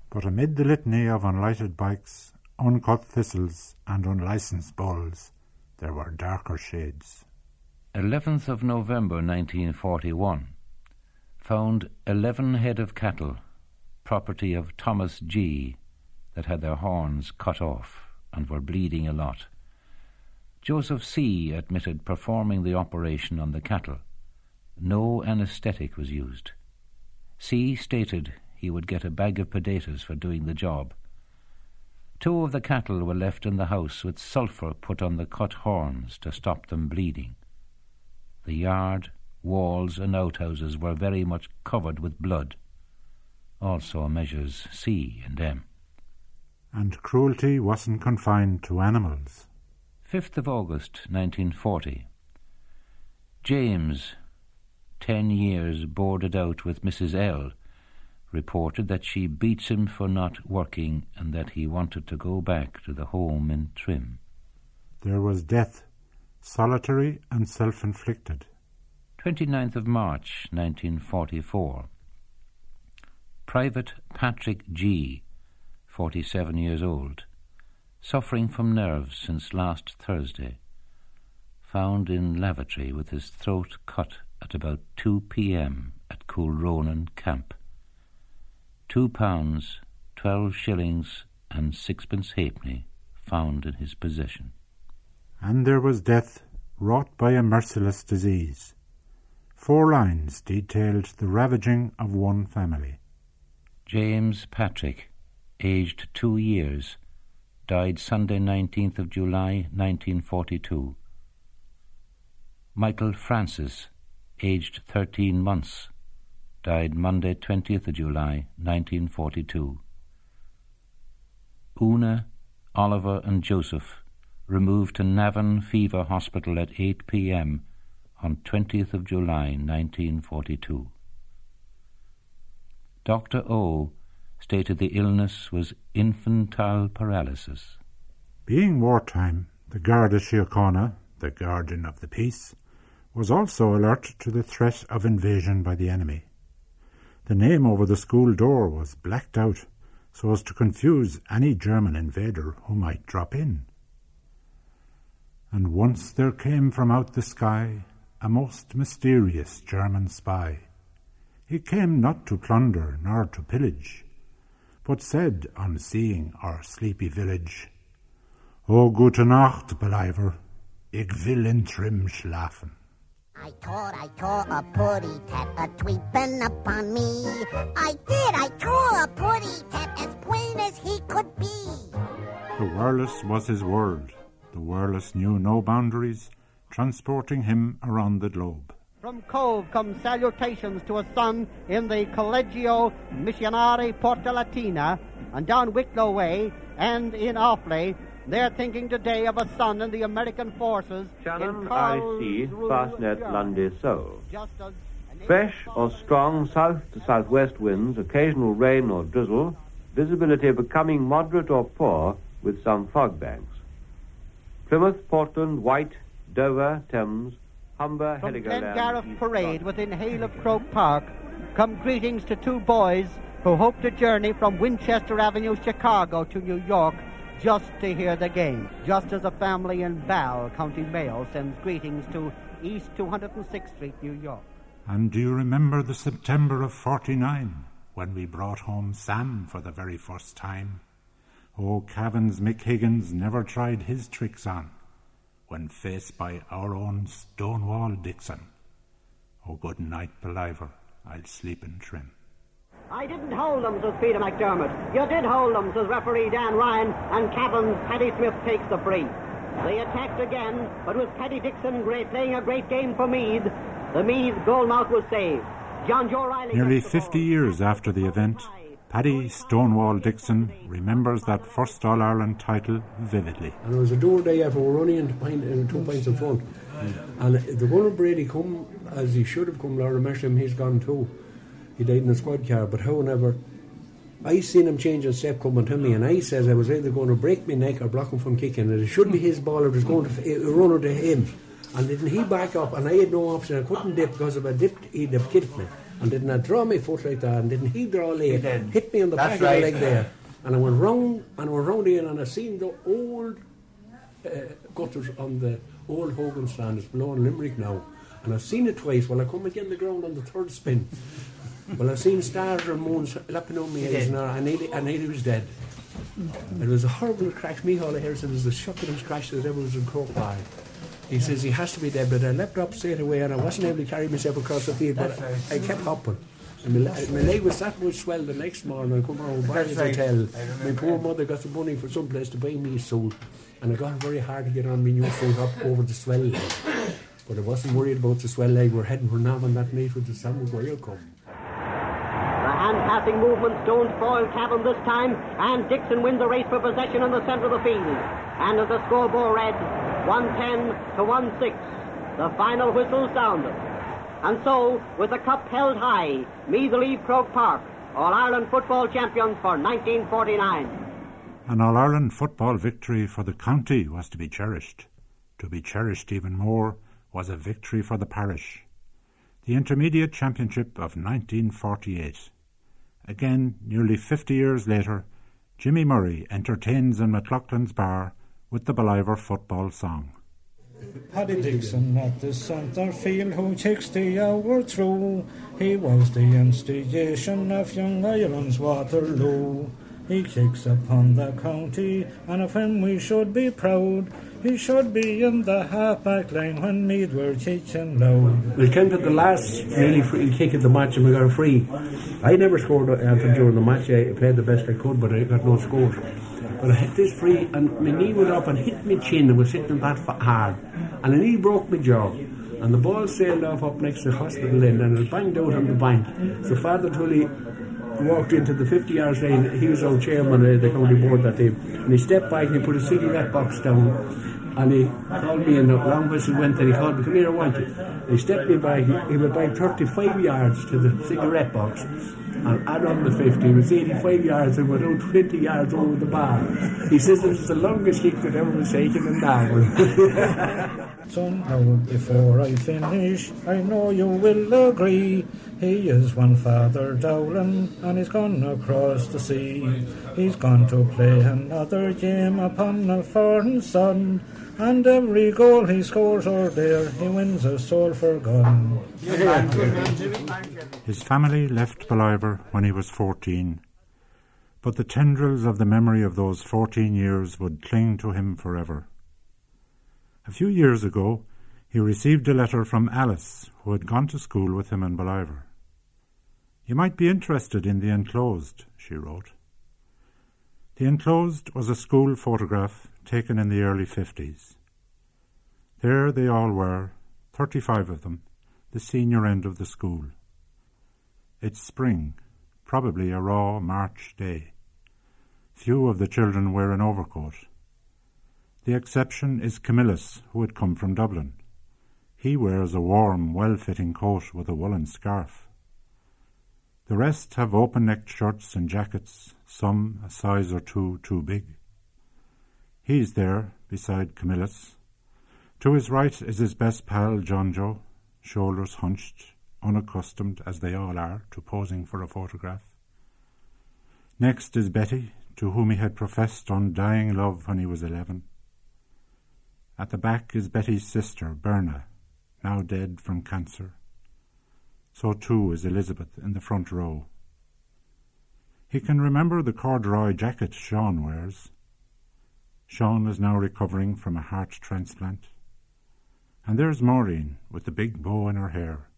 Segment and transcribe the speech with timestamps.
[0.10, 5.32] But amid the litany of unlighted bikes, uncut thistles, and unlicensed bulls,
[5.78, 7.26] there were darker shades.
[7.94, 10.48] 11th of November 1941
[11.38, 13.38] found 11 head of cattle,
[14.08, 15.76] property of Thomas G,
[16.34, 19.48] that had their horns cut off and were bleeding a lot.
[20.62, 21.52] Joseph C.
[21.52, 23.98] admitted performing the operation on the cattle.
[24.80, 26.52] No anesthetic was used.
[27.38, 27.76] C.
[27.76, 30.94] stated he would get a bag of potatoes for doing the job.
[32.22, 35.52] Two of the cattle were left in the house with sulphur put on the cut
[35.52, 37.36] horns to stop them bleeding.
[38.46, 39.12] The yard,
[39.44, 42.56] walls, and outhouses were very much covered with blood.
[43.62, 45.64] Also measures C and M.
[46.72, 49.48] And cruelty wasn't confined to animals.
[50.12, 52.08] 5th of August 1940.
[53.44, 54.16] James,
[55.00, 57.16] ten years boarded out with Mrs.
[57.16, 57.52] L,
[58.32, 62.84] reported that she beats him for not working and that he wanted to go back
[62.84, 64.20] to the home in Trim.
[65.02, 65.84] There was death,
[66.42, 68.46] solitary and self-inflicted.
[69.24, 71.90] 29th of March 1944.
[73.48, 75.24] Private Patrick G,
[75.86, 77.24] 47 years old,
[78.02, 80.60] suffering from nerves since last Thursday,
[81.62, 85.94] found in lavatory with his throat cut at about 2 p.m.
[86.12, 87.54] at Coolronan Camp.
[88.90, 89.80] Two pounds,
[90.18, 94.52] twelve shillings, and sixpence halfpenny found in his possession.
[95.42, 96.44] And there was death
[96.82, 98.76] wrought by a merciless disease.
[99.56, 103.00] Four lines detailed the ravaging of one family.
[103.88, 105.10] James Patrick,
[105.62, 106.98] aged two years,
[107.70, 110.98] died Sunday 19th of July 1942.
[112.76, 113.88] Michael Francis,
[114.42, 115.88] aged 13 months,
[116.66, 119.80] died Monday 20th of July 1942.
[121.82, 122.26] Una,
[122.76, 124.02] Oliver and Joseph
[124.48, 127.64] removed to Navan Fever Hospital at 8 p.m.
[128.22, 130.92] on 20th of July 1942.
[133.08, 133.42] Dr.
[133.50, 133.94] O
[134.38, 137.78] stated the illness was infantile paralysis.
[138.46, 142.54] Being wartime, the Garda Síochána, the guardian of the peace,
[143.14, 146.26] was also alert to the threat of invasion by the enemy.
[147.28, 149.64] The name over the school door was blacked out
[150.12, 153.68] so as to confuse any German invader who might drop in.
[155.50, 157.86] And once there came from out the sky
[158.20, 160.67] a most mysterious German spy.
[161.48, 164.04] He came not to plunder nor to pillage,
[164.84, 167.70] but said on seeing our sleepy village,
[168.68, 170.36] O gute Nacht, Ballivor,
[170.92, 172.72] ich will in Trim schlafen.
[173.42, 177.26] I thought I saw a putty tat a tweepin' upon me.
[177.78, 181.48] I did, I saw a putty tat as plain as he could be.
[182.60, 184.12] The wireless was his world.
[184.52, 186.30] The wireless knew no boundaries,
[186.70, 188.74] transporting him around the globe.
[189.08, 195.00] From Cobh come salutations to a son in the Collegio Missionari Porta Latina,
[195.32, 197.96] and down Wicklow Way and in Offaly,
[198.28, 203.32] they're thinking today of a son in the American forces Shannon in Aristide Karlsruhe, Fastnet.
[203.32, 209.56] Lundy as Fresh or strong south to southwest winds, occasional rain or drizzle,
[209.96, 213.56] visibility becoming moderate or poor with some fog banks.
[214.68, 215.94] Plymouth, Portland, Wight,
[216.34, 217.36] Dover, Thames,
[217.80, 218.74] Humber, From Heligoland.
[218.74, 221.04] Glengarriff Parade within hail of Croke Park
[221.56, 223.08] come greetings to two boys
[223.44, 226.96] who hope to journey from Winchester Avenue, Chicago to New York
[227.40, 228.68] just to hear the game.
[228.86, 232.32] Just as a family in Ball, County Mayo, sends greetings to
[232.64, 234.42] East 206th Street, New York.
[234.88, 239.72] And do you remember the September of 49 when we brought home Sam for the
[239.72, 240.80] very first time?
[241.60, 244.77] Oh, Cavan's Mick Higgins never tried his tricks on when
[245.70, 248.48] faced by our own Stonewall Dixon.
[249.48, 250.70] Oh, good night, Ballivor.
[251.06, 252.12] I'll sleep in trim.
[252.92, 254.94] I didn't hold them, says Peter McDermott.
[254.94, 259.08] You did hold them, says referee Dan Ryan, and Cavan's Paddy Smith takes the free.
[259.64, 263.44] They attacked again, but with Paddy Dixon great, playing a great game for Meath,
[263.94, 265.44] the Meath goalmouth was saved.
[265.88, 268.44] John Joe Riley Nearly 50 years after the event,
[268.90, 273.54] Paddy Stonewall Dixon remembers that first All Ireland title vividly.
[273.66, 276.08] And it was a door day after we were running into pint, uh, two pints
[276.08, 276.42] in front.
[277.20, 281.10] And the Gunner Brady come as he should have come, Laura Mersham, he's gone too.
[281.78, 283.36] He died in the squad car, but however,
[284.24, 286.90] I seen him change a step coming to me, and I says I was either
[286.90, 289.40] going to break my neck or block him from kicking, and it should be his
[289.40, 291.28] ball, it was going to f- run into him.
[291.76, 294.46] And didn't he back up, and I had no option, I couldn't dip because if
[294.46, 295.66] I dipped, he'd have kicked me.
[296.00, 298.42] And didn't I draw my foot like that, and didn't he draw a leg,
[298.72, 299.56] hit me on the That's back right.
[299.56, 300.12] of the leg there.
[300.44, 303.38] And I went round, and I went round in, and I seen the old
[304.26, 304.30] uh,
[304.76, 306.78] gutters on the old Hogan stand.
[306.78, 307.84] It's below in Limerick now.
[308.24, 309.10] And I've seen it twice.
[309.10, 310.88] Well, I come again the ground on the third spin.
[311.78, 315.08] well, I've seen stars and moons lapping on me eyes, and I nearly, I nearly
[315.08, 315.48] was dead.
[316.62, 317.64] It was a horrible crash.
[317.64, 320.38] Michal here said it was the shockingest crash that ever was in Park.
[321.10, 323.38] He says he has to be dead, but I leapt up straight away and I
[323.38, 326.18] wasn't able to carry myself across the field, but I, I kept hopping.
[326.66, 329.02] And my, le- my leg was that much swelled the next morning.
[329.02, 329.96] I come home to That's Barry's right.
[329.96, 330.28] Hotel.
[330.66, 333.14] My poor mother got the money for some place to buy me a suit,
[333.62, 336.20] and it got very hard to get on my new suit up over the swell
[336.20, 336.42] leg.
[337.28, 338.74] But I wasn't worried about the swell leg.
[338.74, 341.00] We're heading for Navan that night with the sun will come.
[341.26, 346.60] The hand passing movements don't foil Cavan this time, and Dixon wins the race for
[346.60, 347.86] possession in the centre of the field.
[348.40, 349.56] And as the scoreboard read,
[350.08, 351.04] 110 to
[351.38, 351.52] 16,
[352.16, 353.52] the final whistle sounded.
[354.24, 357.62] And so, with the cup held high, Meath leave Croke Park,
[357.94, 360.66] All Ireland football champions for 1949.
[361.50, 364.88] An All Ireland football victory for the county was to be cherished.
[365.40, 366.78] To be cherished even more
[367.12, 368.64] was a victory for the parish.
[369.46, 372.30] The Intermediate Championship of 1948.
[373.10, 375.04] Again, nearly 50 years later,
[375.58, 378.14] Jimmy Murray entertains in McLaughlin's bar
[378.50, 380.12] with the Ballivor football song.
[381.12, 385.26] Paddy Dixon at the centre field who kicks the hour through.
[385.58, 389.68] He was the instigation of young Ireland's Waterloo.
[390.08, 394.08] He kicks upon the county, and of him we should be proud.
[394.44, 398.38] He should be in the half-back line when Meath were kicking low.
[398.56, 401.30] We came to the last nearly free kick of the match and we got a
[401.30, 401.68] free.
[402.24, 403.90] I never scored uh, anything during the match.
[403.90, 405.96] I played the best I could, but I got no scores.
[406.62, 409.38] But I hit this free and my knee went up and hit my chin and
[409.38, 410.56] was hitting that hard.
[411.04, 412.12] And the knee broke my jaw.
[412.12, 415.54] And the ball sailed off up next to the hospital end and it banged out
[415.54, 416.08] on the bank.
[416.46, 417.30] So Father Tully
[418.02, 419.60] walked into the 50 yards line.
[419.60, 421.48] He was our chairman of the county board that day.
[421.48, 423.90] And he stepped back and he put a cigarette box down.
[424.58, 424.86] And he
[425.22, 427.60] called me and the long whistle went and he called me, come here, I want
[427.60, 427.66] you.
[427.66, 431.86] And he stepped me back, he, he went back 35 yards to the cigarette box.
[432.48, 435.96] And add on the 50, it was 85 yards and went out 20 yards over
[435.96, 436.40] the bar.
[436.90, 439.68] He says this is the longest kick that ever was taken in Darwin.
[441.10, 445.26] Son, now, before I finish, I know you will agree.
[445.60, 449.84] He is one Father Dowling, and he's gone across the sea.
[450.16, 454.22] He's gone to play another game upon a foreign sun.
[454.60, 458.80] And every goal he scores or there, he wins a soul for gun.
[460.84, 463.62] His family left Ballivor when he was 14,
[464.64, 468.88] but the tendrils of the memory of those 14 years would cling to him forever.
[470.26, 471.24] A few years ago,
[471.70, 475.44] he received a letter from Alice, who had gone to school with him in Ballivor.
[476.66, 479.34] You might be interested in the enclosed, she wrote.
[480.78, 484.56] The enclosed was a school photograph taken in the early 50s.
[485.82, 486.92] There they all were,
[487.32, 488.22] 35 of them,
[488.72, 490.06] the senior end of the school.
[491.42, 492.16] It's spring,
[492.66, 494.52] probably a raw March day.
[495.56, 497.36] Few of the children wear an overcoat.
[498.66, 501.34] The exception is Camillus, who had come from Dublin.
[502.18, 505.48] He wears a warm, well fitting coat with a woolen scarf.
[506.88, 511.46] The rest have open necked shirts and jackets, some a size or two too big.
[512.88, 514.78] He's there beside Camillus.
[515.60, 517.80] To his right is his best pal, John Joe,
[518.22, 522.62] shoulders hunched, unaccustomed as they all are to posing for a photograph.
[524.22, 528.24] Next is Betty, to whom he had professed undying love when he was eleven.
[529.78, 531.88] At the back is Betty's sister, Berna,
[532.42, 533.74] now dead from cancer.
[534.94, 537.08] So too is Elizabeth in the front row.
[538.70, 541.50] He can remember the corduroy jacket Sean wears.
[542.68, 545.30] Sean is now recovering from a heart transplant.
[546.46, 548.90] And there's Maureen with the big bow in her hair.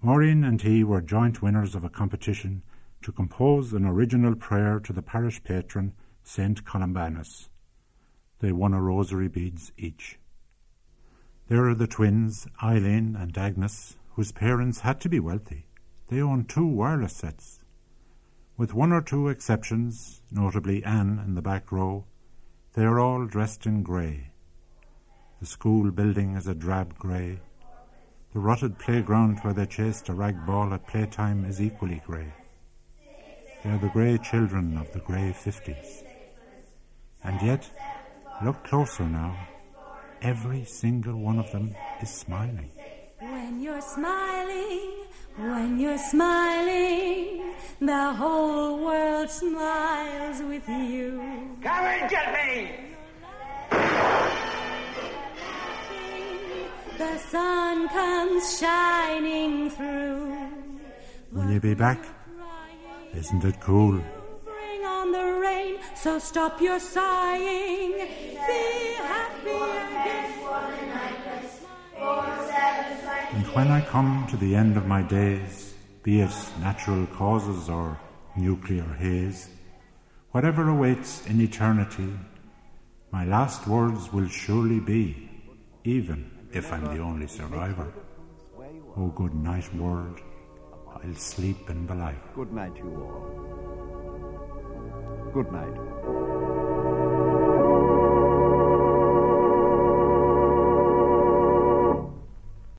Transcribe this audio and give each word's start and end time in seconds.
Maureen 0.00 0.44
and 0.44 0.62
he 0.62 0.82
were 0.82 1.02
joint 1.02 1.42
winners 1.42 1.74
of 1.74 1.84
a 1.84 1.90
competition 1.90 2.62
to 3.02 3.12
compose 3.12 3.72
an 3.72 3.84
original 3.84 4.34
prayer 4.34 4.78
to 4.80 4.92
the 4.92 5.02
parish 5.02 5.42
patron, 5.42 5.92
Saint 6.22 6.64
Columbanus. 6.64 7.48
They 8.38 8.52
won 8.52 8.72
a 8.72 8.80
rosary 8.80 9.28
beads 9.28 9.72
each. 9.76 10.18
There 11.48 11.68
are 11.68 11.74
the 11.74 11.88
twins, 11.88 12.46
Eileen 12.62 13.16
and 13.16 13.36
Agnes, 13.36 13.96
whose 14.14 14.32
parents 14.32 14.80
had 14.80 15.00
to 15.00 15.08
be 15.08 15.18
wealthy. 15.18 15.66
They 16.08 16.22
own 16.22 16.44
two 16.44 16.66
wireless 16.66 17.14
sets. 17.14 17.60
With 18.56 18.74
one 18.74 18.92
or 18.92 19.02
two 19.02 19.28
exceptions, 19.28 20.22
notably 20.30 20.84
Anne 20.84 21.20
in 21.24 21.34
the 21.34 21.42
back 21.42 21.72
row, 21.72 22.04
they 22.74 22.82
are 22.82 23.00
all 23.00 23.26
dressed 23.26 23.66
in 23.66 23.82
grey. 23.82 24.30
The 25.40 25.46
school 25.46 25.90
building 25.90 26.36
is 26.36 26.46
a 26.46 26.54
drab 26.54 26.96
grey. 26.98 27.40
The 28.32 28.38
rotted 28.38 28.78
playground 28.78 29.40
where 29.40 29.54
they 29.54 29.66
chased 29.66 30.08
a 30.08 30.14
rag 30.14 30.46
ball 30.46 30.72
at 30.72 30.86
playtime 30.86 31.44
is 31.44 31.60
equally 31.60 32.00
grey. 32.06 32.32
They 33.64 33.70
are 33.70 33.78
the 33.78 33.88
grey 33.88 34.18
children 34.18 34.78
of 34.78 34.92
the 34.92 35.00
grey 35.00 35.32
fifties. 35.32 36.04
And 37.24 37.42
yet, 37.42 37.68
look 38.44 38.62
closer 38.64 39.04
now. 39.04 39.36
Every 40.22 40.64
single 40.64 41.16
one 41.16 41.38
of 41.38 41.50
them 41.50 41.74
is 42.00 42.10
smiling. 42.10 42.70
When 43.18 43.60
you're 43.60 43.82
smiling, 43.82 44.92
when 45.36 45.78
you're 45.78 45.98
smiling, 45.98 47.39
the 47.80 48.12
whole 48.12 48.84
world 48.84 49.30
smiles 49.30 50.42
with 50.42 50.68
you. 50.68 51.20
Come 51.62 51.84
and 51.84 52.10
get 52.10 52.32
me! 52.34 52.90
The 56.98 57.18
sun 57.18 57.88
comes 57.88 58.58
shining 58.58 59.70
through. 59.70 60.36
Will 61.32 61.50
you 61.50 61.60
be 61.60 61.74
back? 61.74 62.04
Isn't 63.14 63.44
it 63.44 63.60
cool? 63.60 64.00
Bring 64.44 64.84
on 64.84 65.10
the 65.12 65.40
rain, 65.40 65.78
so 65.94 66.18
stop 66.18 66.60
your 66.60 66.78
sighing. 66.78 67.92
Be 67.92 68.94
happy 68.96 69.50
again. 69.50 70.30
And 73.32 73.46
when 73.54 73.68
I 73.68 73.80
come 73.80 74.26
to 74.30 74.36
the 74.36 74.54
end 74.54 74.76
of 74.76 74.86
my 74.86 75.02
days, 75.02 75.69
be 76.10 76.20
it 76.22 76.36
natural 76.58 77.06
causes 77.06 77.68
or 77.68 77.96
nuclear 78.36 78.88
haze, 78.98 79.48
whatever 80.32 80.68
awaits 80.68 81.24
in 81.26 81.40
eternity, 81.40 82.10
my 83.12 83.24
last 83.24 83.68
words 83.68 84.12
will 84.12 84.26
surely 84.26 84.80
be, 84.80 85.30
even 85.84 86.28
if 86.52 86.72
I'm 86.72 86.86
the 86.86 86.98
only 86.98 87.28
survivor. 87.28 87.92
Oh, 88.96 89.12
good 89.14 89.36
night, 89.36 89.72
world. 89.72 90.18
I'll 90.92 91.14
sleep 91.14 91.70
in 91.70 91.86
Ballivor. 91.86 92.34
Good 92.34 92.52
night, 92.52 92.76
you 92.76 92.90
all. 93.04 93.24
Good 95.32 95.52
night. 95.52 96.39